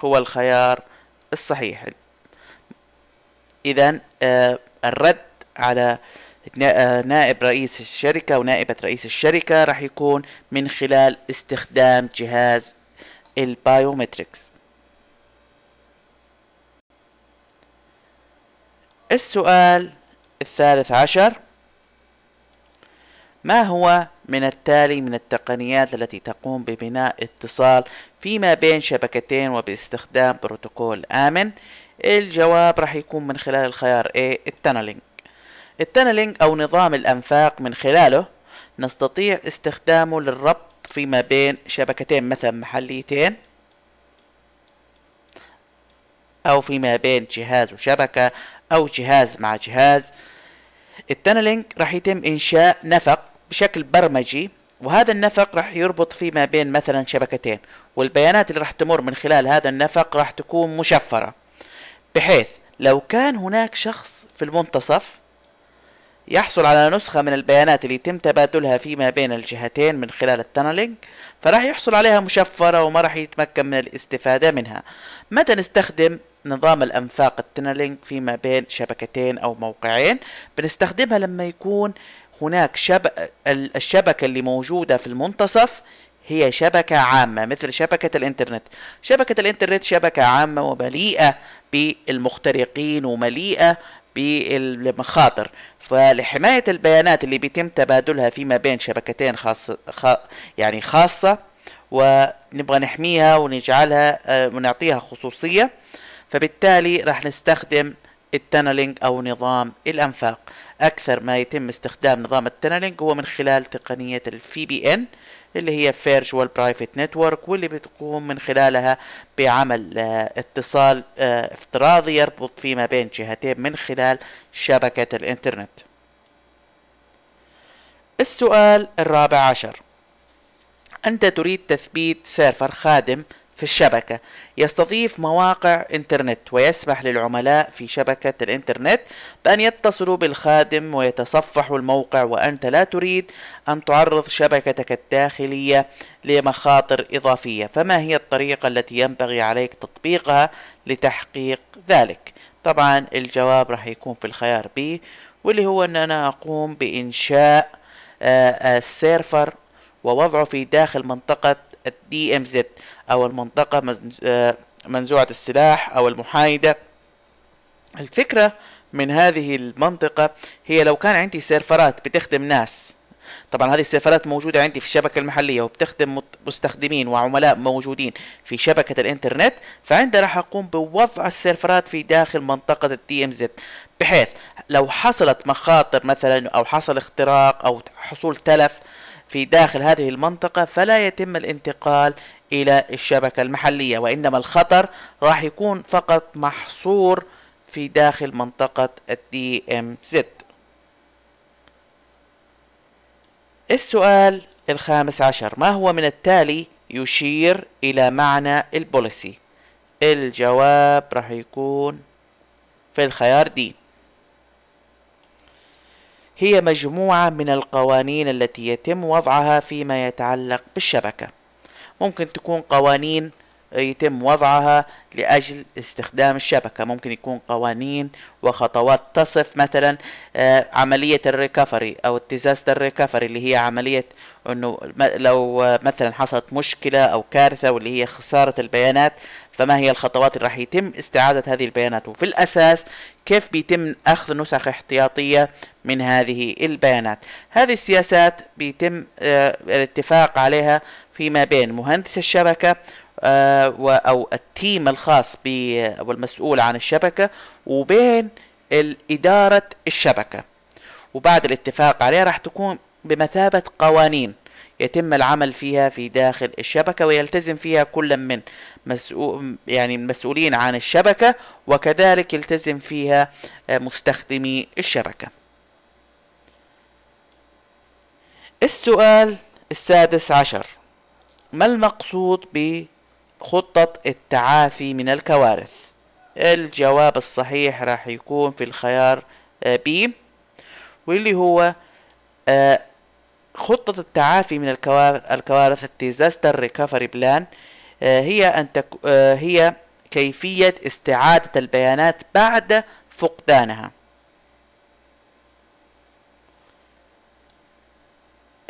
هو 0.00 0.18
الخيار 0.18 0.82
الصحيح. 1.32 1.86
إذا 3.66 4.00
آه 4.22 4.58
الرد 4.84 5.16
على 5.56 5.98
آه، 6.62 7.02
نائب 7.02 7.42
رئيس 7.42 7.80
الشركة 7.80 8.38
ونائبة 8.38 8.76
رئيس 8.84 9.06
الشركة 9.06 9.64
راح 9.64 9.82
يكون 9.82 10.22
من 10.52 10.68
خلال 10.68 11.16
استخدام 11.30 12.08
جهاز 12.16 12.74
ال 13.38 13.47
biometrics. 13.47 14.50
السؤال 19.12 19.90
الثالث 20.42 20.92
عشر 20.92 21.32
ما 23.44 23.62
هو 23.62 24.06
من 24.30 24.44
التالي 24.44 25.00
من 25.00 25.14
التقنيات 25.14 25.94
التي 25.94 26.18
تقوم 26.18 26.62
ببناء 26.64 27.16
اتصال 27.22 27.84
فيما 28.20 28.54
بين 28.54 28.80
شبكتين 28.80 29.50
وباستخدام 29.50 30.36
بروتوكول 30.42 31.06
آمن. 31.12 31.50
الجواب 32.04 32.80
راح 32.80 32.94
يكون 32.94 33.26
من 33.26 33.36
خلال 33.36 33.64
الخيار 33.64 34.06
A 34.06 34.38
ال 34.46 34.51
tunneling 34.51 34.98
ال 35.80 35.86
tunneling 35.86 36.36
أو 36.42 36.56
نظام 36.56 36.94
الأنفاق 36.94 37.60
من 37.60 37.74
خلاله 37.74 38.24
نستطيع 38.78 39.40
استخدامه 39.46 40.20
للربط 40.20 40.86
فيما 40.90 41.20
بين 41.20 41.56
شبكتين 41.66 42.28
مثلا 42.28 42.50
محليتين 42.50 43.36
أو 46.46 46.60
فيما 46.60 46.96
بين 46.96 47.26
جهاز 47.30 47.72
وشبكة 47.72 48.30
أو 48.72 48.86
جهاز 48.86 49.40
مع 49.40 49.56
جهاز. 49.56 50.12
ال 51.10 51.15
tunneling 51.15 51.64
راح 51.78 51.94
يتم 51.94 52.24
إنشاء 52.24 52.76
نفق 52.84 53.29
بشكل 53.50 53.82
برمجي 53.82 54.50
وهذا 54.80 55.12
النفق 55.12 55.56
راح 55.56 55.76
يربط 55.76 56.12
فيما 56.12 56.44
بين 56.44 56.72
مثلا 56.72 57.04
شبكتين 57.06 57.58
والبيانات 57.96 58.50
اللي 58.50 58.60
راح 58.60 58.70
تمر 58.70 59.00
من 59.00 59.14
خلال 59.14 59.48
هذا 59.48 59.68
النفق 59.68 60.16
راح 60.16 60.30
تكون 60.30 60.76
مشفرة. 60.76 61.34
بحيث 62.14 62.46
لو 62.80 63.00
كان 63.00 63.36
هناك 63.36 63.74
شخص 63.74 64.26
في 64.36 64.44
المنتصف 64.44 65.18
يحصل 66.28 66.66
على 66.66 66.96
نسخة 66.96 67.22
من 67.22 67.32
البيانات 67.32 67.84
اللي 67.84 67.94
يتم 67.94 68.18
تبادلها 68.18 68.78
فيما 68.78 69.10
بين 69.10 69.32
الجهتين 69.32 69.94
من 69.94 70.10
خلال 70.10 70.40
ال 70.40 70.45
tunneling 70.45 70.94
فراح 71.42 71.64
يحصل 71.64 71.94
عليها 71.94 72.20
مشفرة 72.20 72.82
وما 72.82 73.00
راح 73.00 73.16
يتمكن 73.16 73.66
من 73.66 73.78
الاستفادة 73.78 74.50
منها. 74.50 74.82
متى 75.30 75.54
نستخدم 75.54 76.18
نظام 76.46 76.82
الأنفاق 76.82 77.34
التنلينج 77.38 77.98
فيما 78.04 78.36
بين 78.36 78.64
شبكتين 78.68 79.38
أو 79.38 79.54
موقعين؟ 79.54 80.18
بنستخدمها 80.58 81.18
لما 81.18 81.44
يكون 81.46 81.94
هناك 82.42 82.76
شبكة 82.76 83.28
الشبكة 83.46 84.24
اللي 84.24 84.42
موجودة 84.42 84.96
في 84.96 85.06
المنتصف 85.06 85.82
هي 86.26 86.52
شبكة 86.52 86.98
عامة 86.98 87.44
مثل 87.44 87.72
شبكة 87.72 88.16
الإنترنت. 88.16 88.62
شبكة 89.02 89.40
الإنترنت 89.40 89.84
شبكة 89.84 90.22
عامة 90.22 90.62
ومليئة 90.62 91.34
بالمخترقين 91.72 93.04
ومليئة 93.04 93.76
بالمخاطر. 94.14 95.50
فلحماية 95.80 96.64
البيانات 96.68 97.24
اللي 97.24 97.38
بيتم 97.38 97.68
تبادلها 97.68 98.30
فيما 98.30 98.56
بين 98.56 98.78
شبكتين 98.78 99.36
خاصة 99.36 99.78
يعني 100.58 100.80
خاصة 100.80 101.38
ونبغى 101.90 102.78
نحميها 102.78 103.36
ونجعلها 103.36 104.18
آه، 104.26 104.48
ونعطيها 104.48 104.98
خصوصية 104.98 105.70
فبالتالي 106.30 106.96
راح 106.96 107.24
نستخدم 107.24 107.94
ال 108.34 108.40
tunneling 108.40 108.98
أو 109.04 109.22
نظام 109.22 109.72
الأنفاق. 109.86 110.38
أكثر 110.80 111.20
ما 111.20 111.38
يتم 111.38 111.68
استخدام 111.68 112.22
نظام 112.22 112.46
ال 112.46 112.52
tunneling 112.52 113.02
هو 113.02 113.14
من 113.14 113.24
خلال 113.24 113.64
تقنية 113.64 114.22
ال 114.26 114.66
VPN 114.66 115.06
اللي 115.56 115.86
هي 115.86 115.92
virtual 115.92 116.48
private 116.56 116.88
network 116.96 117.48
واللي 117.48 117.68
بتقوم 117.68 118.26
من 118.26 118.38
خلالها 118.38 118.98
بعمل 119.38 119.98
آه 119.98 120.32
اتصال 120.36 121.02
آه 121.18 121.54
افتراضي 121.54 122.16
يربط 122.16 122.60
فيما 122.60 122.86
بين 122.86 123.10
جهتين 123.14 123.60
من 123.60 123.76
خلال 123.76 124.18
شبكة 124.52 125.16
الإنترنت. 125.16 125.70
السؤال 128.20 128.88
الرابع 128.98 129.38
عشر. 129.38 129.80
أنت 131.06 131.26
تريد 131.26 131.60
تثبيت 131.68 132.26
سيرفر 132.26 132.70
خادم 132.70 133.22
في 133.60 133.64
الشبكة. 133.64 134.20
يستضيف 134.58 135.20
مواقع 135.20 135.84
إنترنت 135.94 136.38
ويسمح 136.52 137.04
للعملاء 137.04 137.70
في 137.70 137.88
شبكة 137.88 138.34
الإنترنت 138.42 139.00
بأن 139.44 139.60
يتصلوا 139.60 140.16
بالخادم 140.16 140.94
ويتصفحوا 140.94 141.78
الموقع 141.78 142.22
وأنت 142.22 142.66
لا 142.66 142.84
تريد 142.84 143.30
أن 143.68 143.84
تعرض 143.84 144.28
شبكتك 144.28 144.92
الداخلية 144.92 145.86
لمخاطر 146.24 147.06
إضافية. 147.12 147.66
فما 147.66 147.98
هي 147.98 148.16
الطريقة 148.16 148.66
التي 148.66 148.98
ينبغي 148.98 149.42
عليك 149.42 149.74
تطبيقها 149.74 150.50
لتحقيق 150.86 151.60
ذلك؟ 151.88 152.32
طبعا 152.64 153.06
الجواب 153.14 153.70
راح 153.70 153.86
يكون 153.86 154.14
في 154.20 154.26
الخيار 154.26 154.66
B 154.78 154.80
واللي 155.44 155.66
هو 155.66 155.84
أن 155.84 155.96
أنا 155.96 156.28
أقوم 156.28 156.74
بإنشاء 156.74 157.70
ال 158.22 158.40
server 158.40 159.48
آه، 159.48 159.52
ووضعه 160.04 160.44
في 160.44 160.64
داخل 160.64 161.06
منطقة 161.06 161.56
ال 161.86 162.36
DMZ 162.36 162.66
أو 163.10 163.26
المنطقة 163.26 163.98
آه، 164.22 164.56
منزوعة 164.86 165.26
السلاح 165.30 165.96
أو 165.96 166.08
المحايدة. 166.08 166.76
الفكرة 168.00 168.52
من 168.92 169.10
هذه 169.10 169.56
المنطقة 169.56 170.30
هي 170.66 170.84
لو 170.84 170.96
كان 170.96 171.16
عندي 171.16 171.40
سيرفرات 171.40 172.08
بتخدم 172.08 172.42
ناس 172.42 172.92
طبعا 173.52 173.74
هذه 173.74 173.80
السيرفرات 173.80 174.26
موجودة 174.26 174.62
عندي 174.62 174.80
في 174.80 174.86
الشبكة 174.86 175.18
المحلية 175.18 175.62
وبتخدم 175.62 176.22
مستخدمين 176.46 177.08
وعملاء 177.08 177.56
موجودين 177.56 178.12
في 178.44 178.56
شبكة 178.56 179.00
الإنترنت 179.00 179.54
فعندها 179.84 180.20
راح 180.20 180.38
أقوم 180.38 180.66
بوضع 180.66 181.26
السيرفرات 181.26 181.88
في 181.88 182.02
داخل 182.02 182.40
منطقة 182.40 182.86
ال 182.86 183.24
DMZ. 183.24 183.50
بحيث 184.00 184.28
لو 184.68 184.88
حصلت 184.88 185.46
مخاطر 185.46 186.06
مثلا 186.06 186.48
أو 186.48 186.64
حصل 186.64 186.96
اختراق 186.96 187.66
أو 187.66 187.82
حصول 187.96 188.36
تلف 188.36 188.72
في 189.30 189.44
داخل 189.44 189.82
هذه 189.82 190.08
المنطقة 190.08 190.64
فلا 190.64 191.06
يتم 191.06 191.36
الانتقال 191.36 192.14
إلى 192.52 192.84
الشبكة 192.92 193.42
المحلية 193.42 193.98
وإنما 193.98 194.38
الخطر 194.38 194.88
راح 195.22 195.42
يكون 195.42 195.82
فقط 195.88 196.22
محصور 196.34 197.24
في 197.72 197.88
داخل 197.88 198.36
منطقة 198.36 198.88
ال 199.10 199.78
DMZ. 199.78 200.26
السؤال 203.70 204.42
الخامس 204.70 205.22
عشر 205.22 205.54
ما 205.56 205.68
هو 205.68 205.92
من 205.92 206.04
التالي 206.04 206.66
يشير 206.90 207.64
إلى 207.84 208.10
معنى 208.10 208.64
ال 208.74 208.82
policy؟ 208.82 209.38
الجواب 210.02 211.04
راح 211.12 211.30
يكون 211.30 212.02
في 212.94 213.04
الخيار 213.04 213.48
D. 213.48 213.74
هي 216.40 216.60
مجموعة 216.60 217.30
من 217.30 217.50
القوانين 217.50 218.28
التي 218.28 218.66
يتم 218.66 219.04
وضعها 219.04 219.60
فيما 219.60 220.06
يتعلق 220.06 220.62
بالشبكة. 220.74 221.28
ممكن 222.00 222.32
تكون 222.32 222.60
قوانين 222.60 223.30
يتم 223.72 224.22
وضعها 224.22 224.84
لأجل 225.14 225.64
استخدام 225.78 226.36
الشبكة. 226.36 226.84
ممكن 226.84 227.12
يكون 227.12 227.40
قوانين 227.48 228.10
وخطوات 228.42 229.00
تصف 229.14 229.46
مثلا 229.56 229.98
آه، 230.36 230.66
عملية 230.72 231.20
ال 231.26 231.34
recovery 231.34 231.96
أو 232.04 232.16
ال 232.16 232.23
disaster 232.23 232.78
recovery 232.78 233.26
اللي 233.26 233.50
هي 233.50 233.56
عملية 233.56 234.04
أنه 234.48 234.78
لو 235.16 235.58
مثلا 235.82 236.12
حصلت 236.12 236.52
مشكلة 236.52 237.04
أو 237.04 237.24
كارثة 237.30 237.70
واللي 237.70 238.00
هي 238.00 238.06
خسارة 238.06 238.54
البيانات 238.58 239.12
فما 239.52 239.78
هي 239.78 239.90
الخطوات 239.90 240.36
اللي 240.36 240.44
راح 240.48 240.58
يتم 240.58 240.92
استعادة 240.98 241.42
هذه 241.46 241.64
البيانات؟ 241.64 242.08
وفي 242.08 242.22
الأساس 242.22 242.84
كيف 243.26 243.48
بيتم 243.52 243.94
أخذ 244.06 244.36
نسخ 244.36 244.68
احتياطية 244.68 245.48
من 245.84 246.00
هذه 246.02 246.54
البيانات. 246.60 247.18
هذه 247.50 247.72
السياسات 247.72 248.34
بيتم 248.56 249.04
آه، 249.18 249.56
الاتفاق 249.66 250.38
عليها 250.38 250.80
فيما 251.14 251.44
بين 251.44 251.72
مهندس 251.72 252.18
الشبكة 252.18 252.76
آه، 253.20 254.00
أو 254.06 254.28
التيم 254.32 254.88
الخاص 254.88 255.36
والمسؤول 256.00 256.60
عن 256.60 256.76
الشبكة 256.76 257.30
وبين 257.66 258.28
إدارة 259.10 259.62
الشبكة. 259.86 260.44
وبعد 261.14 261.44
الاتفاق 261.44 262.02
عليها 262.02 262.24
راح 262.24 262.36
تكون 262.36 262.78
بمثابة 263.04 263.62
قوانين 263.78 264.34
يتم 264.80 265.14
العمل 265.14 265.52
فيها 265.52 265.88
في 265.88 266.08
داخل 266.08 266.50
الشبكة 266.58 267.06
ويلتزم 267.06 267.56
فيها 267.56 267.82
كل 267.82 268.16
من 268.16 268.40
مسؤول 268.86 269.56
يعني 269.68 269.94
المسؤولين 269.94 270.54
عن 270.54 270.74
الشبكة 270.74 271.34
وكذلك 271.66 272.34
يلتزم 272.34 272.78
فيها 272.78 273.28
آه، 273.70 273.78
مستخدمي 273.78 274.68
الشبكة. 274.78 275.39
السؤال 278.62 279.36
السادس 279.70 280.30
عشر 280.30 280.66
ما 281.52 281.66
المقصود 281.66 282.46
بخطة 282.54 283.92
التعافي 284.06 284.94
من 284.94 285.08
الكوارث 285.08 285.72
الجواب 286.36 287.16
الصحيح 287.16 287.82
راح 287.82 288.08
يكون 288.08 288.50
في 288.50 288.64
الخيار 288.64 289.24
آه، 289.64 289.76
واللي 291.06 291.34
هو 291.34 291.74
آه، 292.48 292.80
خطة 293.54 294.00
التعافي 294.00 294.58
من 294.58 294.68
الكوارث 295.30 295.84
ال 295.84 295.92
disaster 295.92 296.60
recovery 296.60 297.06
plan 297.06 297.46
هي 298.20 298.46
أن. 298.46 298.66
آه، 299.04 299.34
هي 299.34 299.74
كيفية 300.10 300.74
استعادة 300.86 301.50
البيانات 301.56 302.16
بعد 302.34 302.84
فقدانها 303.16 303.90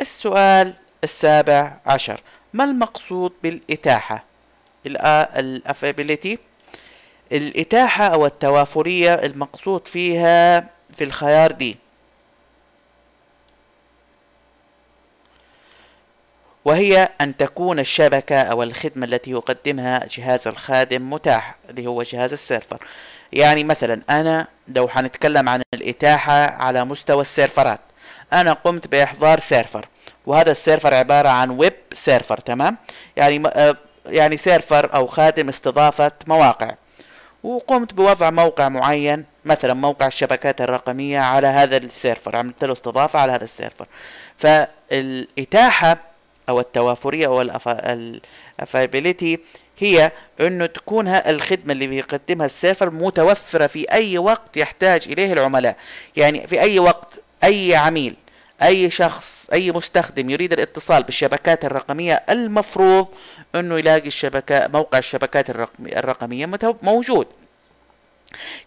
السؤال 0.01 0.73
السابع 1.03 1.77
عشر. 1.85 2.21
ما 2.53 2.63
المقصود 2.63 3.33
بالإتاحة؟ 3.43 4.23
ال 4.85 4.96
availability. 4.96 6.39
الإتاحة 7.31 8.05
أو 8.05 8.25
التوافرية 8.25 9.13
المقصود 9.13 9.87
فيها 9.87 10.59
في 10.95 11.03
الخيار 11.03 11.51
D. 11.51 11.77
وهي 16.65 17.09
أن 17.21 17.37
تكون 17.37 17.79
الشبكة 17.79 18.41
أو 18.41 18.63
الخدمة 18.63 19.05
التي 19.05 19.31
يقدمها 19.31 20.05
جهاز 20.05 20.47
الخادم 20.47 21.13
متاح 21.13 21.55
اللي 21.69 21.87
هو 21.87 22.03
جهاز 22.03 22.33
ال 22.33 22.38
server. 22.38 22.77
يعني 23.33 23.63
مثلا 23.63 24.01
أنا 24.09 24.47
لو 24.67 24.87
حنتكلم 24.87 25.49
عن 25.49 25.61
الإتاحة 25.73 26.33
على 26.51 26.85
مستوى 26.85 27.21
السيرفرات 27.21 27.79
أنا 28.33 28.53
قمت 28.53 28.87
بإحضار 28.87 29.39
server. 29.39 29.87
وهذا 30.25 30.51
ال 30.51 30.57
server 30.57 30.93
عبارة 30.93 31.29
عن 31.29 31.49
web 31.49 31.73
server 31.93 32.37
تمام؟ 32.37 32.77
يعني 33.17 33.47
آه، 33.47 33.77
يعني 34.05 34.37
server 34.37 34.95
أو 34.95 35.07
خادم 35.07 35.49
استضافة 35.49 36.11
مواقع. 36.27 36.71
وقمت 37.43 37.93
بوضع 37.93 38.29
موقع 38.29 38.69
معين 38.69 39.25
مثلا 39.45 39.73
موقع 39.73 40.07
الشبكات 40.07 40.61
الرقمية 40.61 41.19
على 41.19 41.47
هذا 41.47 41.77
ال 41.77 41.85
server 41.85 42.35
عملت 42.35 42.63
له 42.63 42.73
استضافة 42.73 43.19
على 43.19 43.31
هذا 43.31 43.43
ال 43.43 43.48
server. 43.48 43.87
فالإتاحة 44.37 45.97
أو 46.49 46.59
التوافرية 46.59 47.25
أو 47.25 47.41
ال 48.59 48.65
availability 48.65 49.39
هي 49.79 50.11
إنه 50.39 50.65
تكون 50.65 51.07
الخدمة 51.07 51.73
اللي 51.73 51.87
بيقدمها 51.87 52.45
ال 52.45 52.51
server 52.51 52.89
متوفرة 52.89 53.67
في 53.67 53.91
أي 53.91 54.17
وقت 54.17 54.57
يحتاج 54.57 55.03
إليه 55.07 55.33
العملاء. 55.33 55.75
يعني 56.15 56.47
في 56.47 56.61
أي 56.61 56.79
وقت 56.79 57.19
أي 57.43 57.75
عميل. 57.75 58.15
أي 58.63 58.89
شخص 58.89 59.47
أي 59.53 59.71
مستخدم 59.71 60.29
يريد 60.29 60.53
الاتصال 60.53 61.03
بالشبكات 61.03 61.65
الرقمية 61.65 62.23
المفروض 62.29 63.07
إنه 63.55 63.79
يلاقي 63.79 64.07
الشبكة 64.07 64.67
موقع 64.67 64.97
الشبكات 64.97 65.49
الرقمية 65.79 66.45
موجود. 66.83 67.27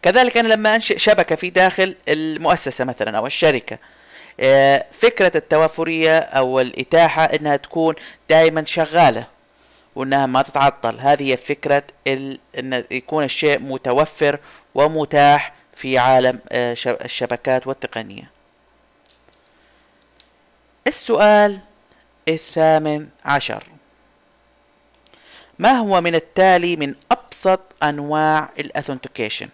كذلك 0.03 0.37
أنا 0.37 0.49
لما 0.49 0.75
أنشئ 0.75 0.99
شبكة 0.99 1.37
في 1.37 1.51
داخل 1.51 1.97
المؤسسة 2.09 2.85
مثلا 2.85 3.19
أو 3.19 3.27
الشركة 3.27 3.79
آه، 4.41 4.85
فكرة 5.01 5.33
التوافرية 5.35 6.19
أو 6.19 6.61
الإتاحة 6.61 7.25
إنها 7.25 7.57
تكون 7.57 7.95
دائما 8.31 8.65
شغالة 8.65 9.27
وإنها 9.95 10.27
ما 10.27 10.43
تتعطل 10.43 11.01
هذه 11.01 11.33
هي 11.33 11.37
فكرة 11.37 11.83
ال... 12.07 12.39
إن 12.59 12.85
يكون 12.91 13.25
الشيء 13.25 13.59
متوفر 13.59 14.39
ومتاح 14.75 15.55
في 15.75 15.99
عالم 15.99 16.39
آه، 16.53 16.77
الشبكات 16.87 17.67
والتقنية. 17.67 18.34
السؤال 20.87 21.59
الثامن 22.29 23.09
عشر. 23.25 23.65
ما 25.59 25.71
هو 25.71 26.01
من 26.01 26.15
التالي 26.15 26.77
من 26.77 26.95
أبسط 27.13 27.61
أنواع 27.83 28.49
ال 28.59 28.65
authentication 28.65 29.49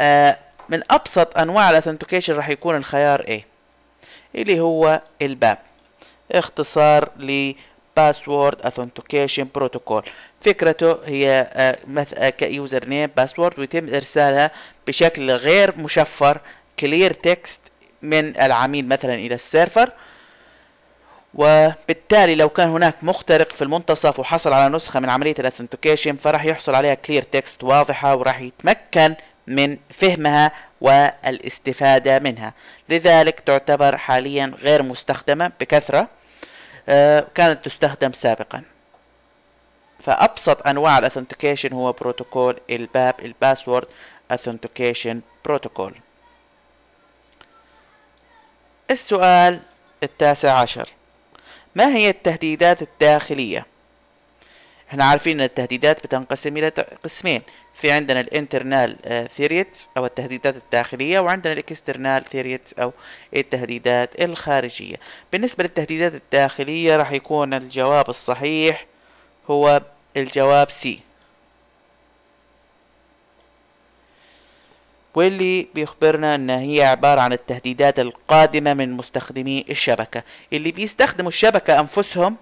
آه 0.00 0.38
من 0.68 0.82
أبسط 0.90 1.38
أنواع 1.38 1.70
ال 1.70 1.74
authentication 1.74 2.34
راح 2.34 2.48
يكون 2.48 2.76
الخيار 2.76 3.22
A 3.22 3.42
اللي 4.34 4.60
هو 4.60 5.02
ال 5.22 5.29
PAP. 5.29 5.58
اختصار 6.32 7.10
ل 7.18 7.52
password 7.96 8.62
authentication 8.62 9.48
protocol 9.54 10.02
فكرته 10.40 10.98
هي 11.04 11.48
آه، 11.52 12.28
ك 12.30 12.88
username 12.88 13.10
password 13.16 13.58
ويتم 13.58 13.94
إرسالها 13.94 14.50
بشكل 14.86 15.30
غير 15.30 15.78
مشفر 15.78 16.40
clear 16.80 17.12
text 17.12 17.60
من 18.02 18.40
العميل 18.40 18.88
مثلا 18.88 19.14
إلى 19.14 19.34
ال 19.34 19.42
server 19.42 19.92
وبالتالي 21.36 22.34
لو 22.34 22.48
كان 22.48 22.68
هناك 22.68 23.04
مخترق 23.04 23.52
في 23.52 23.62
المنتصف 23.62 24.20
وحصل 24.20 24.52
على 24.52 24.74
نسخة 24.74 25.00
من 25.00 25.10
عملية 25.10 25.34
ال 25.38 25.43
authentication 25.43 26.16
فراح 26.16 26.44
يحصل 26.44 26.74
عليها 26.74 26.94
clear 26.94 27.22
text 27.22 27.64
واضحة 27.64 28.14
وراح 28.14 28.40
يتمكن 28.40 29.14
من 29.46 29.78
فهمها 29.94 30.52
والاستفادة 30.80 32.18
منها. 32.18 32.52
لذلك 32.88 33.40
تعتبر 33.40 33.96
حاليا 33.96 34.52
غير 34.58 34.82
مستخدمة 34.82 35.52
بكثرة 35.60 36.08
آه، 36.88 37.26
كانت 37.34 37.64
تستخدم 37.64 38.12
سابقا. 38.12 38.62
فأبسط 40.00 40.66
أنواع 40.66 40.98
ال 40.98 41.03
authentication 41.03 41.72
هو 41.72 41.92
بروتوكول 41.92 42.60
ال 42.70 42.81
PAP 42.81 43.14
ال 43.20 43.28
password 43.28 43.88
authentication 44.30 45.20
protocol. 45.44 45.94
السؤال 48.90 49.60
التاسع 50.02 50.52
عشر. 50.52 50.88
ما 51.76 51.94
هي 51.94 52.10
التهديدات 52.10 52.82
الداخلية؟ 52.82 53.66
إحنا 54.88 55.04
عارفين 55.04 55.40
إن 55.40 55.44
التهديدات 55.44 56.04
بتنقسم 56.04 56.56
إلى 56.56 56.68
قسمين. 57.04 57.42
في 57.74 57.90
عندنا 57.90 58.20
ال 58.20 58.29
internal 58.29 58.98
threats 59.36 59.88
أو 59.96 60.06
التهديدات 60.06 60.56
الداخلية 60.56 61.20
وعندنا 61.20 61.52
ال 61.52 61.60
external 61.60 62.24
threats 62.24 62.72
أو 62.74 62.92
التهديدات 63.36 64.20
الخارجية. 64.20 64.96
بالنسبة 65.32 65.64
للتهديدات 65.64 66.14
الداخلية 66.14 66.96
راح 66.96 67.12
يكون 67.12 67.54
الجواب 67.54 68.08
الصحيح 68.08 68.86
هو 69.50 69.82
الجواب 70.16 70.70
سي 70.70 71.00
واللي 75.16 75.66
بيخبرنا 75.74 76.34
إن 76.34 76.50
هي 76.50 76.84
عبارة 76.84 77.20
عن 77.20 77.32
التهديدات 77.32 77.98
القادمة 77.98 78.74
من 78.74 78.92
مستخدمي 78.92 79.64
الشبكة. 79.70 80.22
اللي 80.52 80.72
بيستخدموا 80.72 81.28
الشبكة 81.28 81.80
أنفسهم 81.80 82.36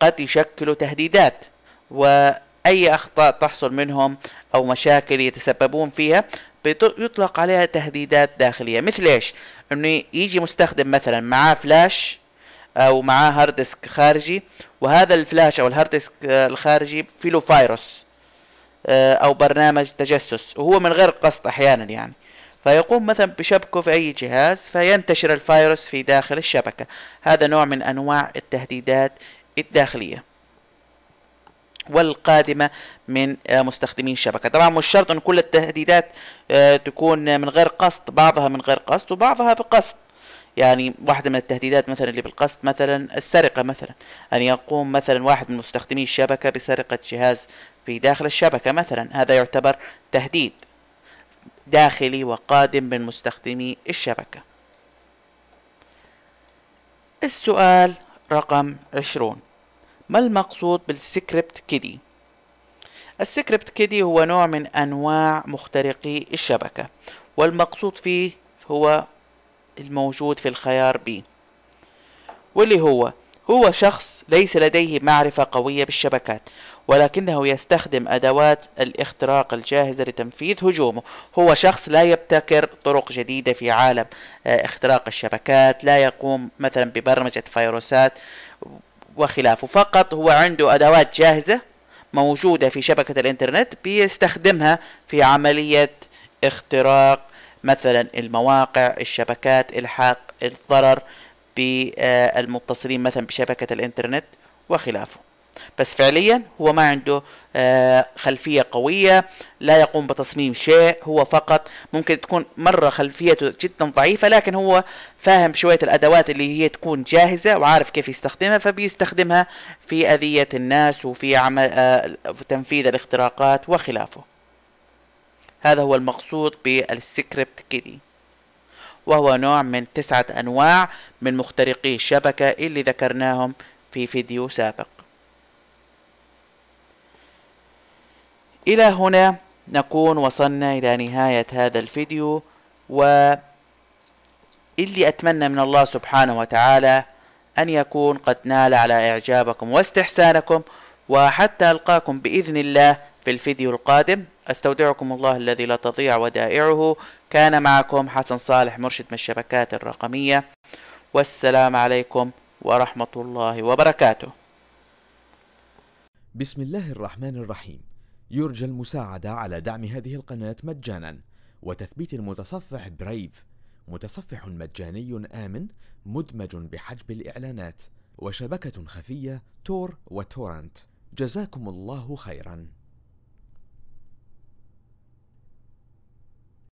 قد 0.00 0.20
يشكلوا 0.20 0.74
تهديدات 0.74 1.44
وأي 1.90 2.94
أخطاء 2.94 3.30
تحصل 3.30 3.72
منهم 3.72 4.16
أو 4.54 4.64
مشاكل 4.64 5.20
يتسببون 5.20 5.90
فيها 5.90 6.24
يطلق 6.98 7.40
عليها 7.40 7.64
تهديدات 7.64 8.30
داخلية. 8.38 8.80
مثل 8.80 9.06
إيش؟ 9.06 9.34
إنه 9.72 10.02
يجي 10.12 10.40
مستخدم 10.40 10.90
مثلا 10.90 11.20
معاه 11.20 11.54
فلاش 11.54 12.18
أو 12.76 13.02
معاه 13.02 13.30
hard 13.30 13.56
disk 13.56 13.86
خارجي 13.88 14.42
وهذا 14.80 15.14
الفلاش 15.14 15.60
أو 15.60 15.66
ال 15.66 15.71
hard 15.71 15.90
disk 15.90 16.12
الخارجي 16.24 17.06
فيه 17.20 17.30
له 17.30 17.40
فيروس. 17.40 17.98
آه، 18.00 18.05
أو 18.88 19.34
برنامج 19.34 19.86
تجسس 19.98 20.56
وهو 20.56 20.80
من 20.80 20.92
غير 20.92 21.10
قصد 21.10 21.46
أحيانا 21.46 21.84
يعني. 21.84 22.12
فيقوم 22.64 23.06
مثلا 23.06 23.26
بشبكه 23.38 23.80
في 23.80 23.92
أي 23.92 24.12
جهاز 24.12 24.58
فينتشر 24.58 25.32
الفيروس 25.32 25.84
في 25.84 26.02
داخل 26.02 26.38
الشبكة. 26.38 26.86
هذا 27.22 27.46
نوع 27.46 27.64
من 27.64 27.82
أنواع 27.82 28.32
التهديدات 28.36 29.12
الداخلية 29.58 30.24
والقادمة 31.90 32.70
من 33.08 33.36
آه، 33.48 33.62
مستخدمين 33.62 34.12
الشبكة. 34.12 34.48
طبعا 34.48 34.68
مش 34.68 34.86
شرط 34.86 35.10
إن 35.10 35.18
كل 35.18 35.38
التهديدات 35.38 36.08
آه، 36.50 36.76
تكون 36.76 37.40
من 37.40 37.48
غير 37.48 37.68
قصد 37.68 38.02
بعضها 38.08 38.48
من 38.48 38.60
غير 38.60 38.78
قصد 38.78 39.12
وبعضها 39.12 39.52
بقصد 39.52 39.94
يعني 40.56 40.94
واحدة 41.06 41.30
من 41.30 41.36
التهديدات 41.36 41.88
مثلا 41.88 42.10
اللي 42.10 42.22
بالقصد 42.22 42.58
مثلا 42.62 43.16
السرقة 43.16 43.62
مثلا. 43.62 43.94
أن 44.32 44.42
يقوم 44.42 44.92
مثلا 44.92 45.24
واحد 45.24 45.50
من 45.50 45.56
مستخدمي 45.56 46.02
الشبكة 46.02 46.50
بسرقة 46.50 46.98
جهاز 47.10 47.46
في 47.86 47.98
داخل 47.98 48.26
الشبكة 48.26 48.72
مثلا 48.72 49.08
هذا 49.12 49.36
يعتبر 49.36 49.76
تهديد 50.12 50.52
داخلي 51.66 52.24
وقادم 52.24 52.84
من 52.84 53.06
مستخدمي 53.06 53.76
الشبكة. 53.88 54.40
السؤال 57.24 57.94
رقم 58.32 58.76
عشرون. 58.94 59.40
ما 60.08 60.18
المقصود 60.18 60.80
بال 60.88 61.06
script 61.06 61.62
kiddie؟ 61.68 61.98
ال 63.20 63.27
script 63.27 63.70
kiddie 63.70 64.02
هو 64.02 64.24
نوع 64.24 64.46
من 64.46 64.66
أنواع 64.66 65.44
مخترقي 65.46 66.18
الشبكة 66.32 66.86
والمقصود 67.36 67.98
فيه 67.98 68.30
هو 68.70 69.04
الموجود 69.78 70.38
في 70.38 70.48
الخيار 70.48 71.00
B 71.08 71.10
واللي 72.54 72.80
هو 72.80 73.12
هو 73.50 73.70
شخص 73.70 74.15
ليس 74.28 74.56
لديه 74.56 75.00
معرفة 75.02 75.46
قوية 75.52 75.84
بالشبكات 75.84 76.42
ولكنه 76.88 77.48
يستخدم 77.48 78.08
أدوات 78.08 78.58
الاختراق 78.80 79.54
الجاهزة 79.54 80.04
لتنفيذ 80.04 80.56
هجومه. 80.62 81.02
هو 81.38 81.54
شخص 81.54 81.88
لا 81.88 82.02
يبتكر 82.02 82.68
طرق 82.84 83.12
جديدة 83.12 83.52
في 83.52 83.70
عالم 83.70 84.04
آه، 84.46 84.64
اختراق 84.64 85.04
الشبكات 85.06 85.84
لا 85.84 85.98
يقوم 85.98 86.50
مثلا 86.60 86.84
ببرمجة 86.84 87.44
فيروسات 87.54 88.12
وخلافه. 89.16 89.66
فقط 89.66 90.14
هو 90.14 90.30
عنده 90.30 90.74
أدوات 90.74 91.20
جاهزة 91.20 91.60
موجودة 92.12 92.68
في 92.68 92.82
شبكة 92.82 93.20
الإنترنت 93.20 93.74
بيستخدمها 93.84 94.78
في 95.08 95.22
عملية 95.22 95.90
اختراق 96.44 97.20
مثلا 97.64 98.06
المواقع 98.14 98.94
الشبكات 99.00 99.78
إلحاق 99.78 100.18
الضرر 100.42 101.02
بالمتصلين 101.56 103.02
مثلا 103.02 103.26
بشبكة 103.26 103.72
الإنترنت 103.72 104.24
وخلافه. 104.68 105.26
بس 105.78 105.94
فعليا 105.94 106.42
هو 106.60 106.72
ما 106.72 106.88
عنده 106.88 107.22
آه، 107.56 108.06
خلفية 108.16 108.66
قوية 108.72 109.24
لا 109.60 109.80
يقوم 109.80 110.06
بتصميم 110.06 110.54
شيء 110.54 110.96
هو 111.02 111.24
فقط 111.24 111.68
ممكن 111.92 112.20
تكون 112.20 112.44
مرة 112.56 112.90
خلفيته 112.90 113.54
جدا 113.60 113.84
ضعيفة 113.84 114.28
لكن 114.28 114.54
هو 114.54 114.84
فاهم 115.18 115.54
شوية 115.54 115.78
الأدوات 115.82 116.30
اللي 116.30 116.58
هي 116.58 116.68
تكون 116.68 117.02
جاهزة 117.02 117.58
وعارف 117.58 117.90
كيف 117.90 118.08
يستخدمها 118.08 118.58
فبيستخدمها 118.58 119.46
في 119.86 120.08
أذية 120.14 120.48
الناس 120.54 121.04
وفي 121.04 121.36
عمل 121.36 121.70
آه، 121.72 122.16
في 122.32 122.44
تنفيذ 122.48 122.86
الاختراقات 122.86 123.68
وخلافه. 123.68 124.24
هذا 125.60 125.82
هو 125.82 125.94
المقصود 125.94 126.54
بالسكريبت 126.64 127.64
كيدي 127.70 127.98
وهو 129.06 129.36
نوع 129.36 129.62
من 129.62 129.86
تسعة 129.94 130.26
أنواع 130.40 130.88
من 131.22 131.36
مخترقي 131.36 131.94
الشبكة 131.94 132.48
اللي 132.48 132.82
ذكرناهم 132.82 133.54
في 133.92 134.06
فيديو 134.06 134.48
سابق. 134.48 134.86
إلى 138.68 138.82
هنا 138.82 139.36
نكون 139.68 140.16
وصلنا 140.18 140.72
إلى 140.78 140.96
نهاية 141.06 141.46
هذا 141.52 141.78
الفيديو 141.78 142.42
واللي 142.88 143.38
أتمنى 144.78 145.48
من 145.48 145.58
الله 145.58 145.84
سبحانه 145.84 146.38
وتعالى 146.38 147.04
أن 147.58 147.68
يكون 147.68 148.18
قد 148.18 148.36
نال 148.44 148.74
على 148.74 149.10
إعجابكم 149.10 149.72
واستحسانكم 149.72 150.62
وحتى 151.08 151.70
ألقاكم 151.70 152.18
بإذن 152.20 152.56
الله 152.56 152.96
في 153.26 153.32
الفيديو 153.32 153.70
القادم. 153.70 154.24
أستودعكم 154.46 155.12
الله 155.12 155.36
الذي 155.36 155.66
لا 155.66 155.76
تضيع 155.76 156.16
ودائعه. 156.16 156.96
كان 157.30 157.62
معكم 157.62 158.08
حسن 158.08 158.38
صالح 158.38 158.78
مرشد 158.78 159.04
من 159.04 159.14
الشبكات 159.14 159.74
الرقمية. 159.74 160.44
والسلام 161.14 161.76
عليكم 161.76 162.30
ورحمة 162.62 163.06
الله 163.16 163.62
وبركاته. 163.62 164.32
بسم 166.34 166.62
الله 166.62 166.92
الرحمن 166.92 167.36
الرحيم. 167.36 167.80
يرجى 168.30 168.64
المساعدة 168.64 169.32
على 169.32 169.60
دعم 169.60 169.84
هذه 169.84 170.14
القناة 170.14 170.56
مجانا. 170.62 171.18
وتثبيت 171.62 172.14
المتصفح 172.14 172.88
برايف 172.88 173.44
متصفح 173.88 174.46
مجاني 174.46 175.26
آمن 175.34 175.66
مدمج 176.06 176.56
بحجب 176.56 177.10
الإعلانات. 177.10 177.82
وشبكة 178.18 178.84
خفية 178.86 179.42
تور 179.64 179.96
وتورنت. 180.06 180.78
جزاكم 181.18 181.68
الله 181.68 182.16
خيرا. 182.16 182.66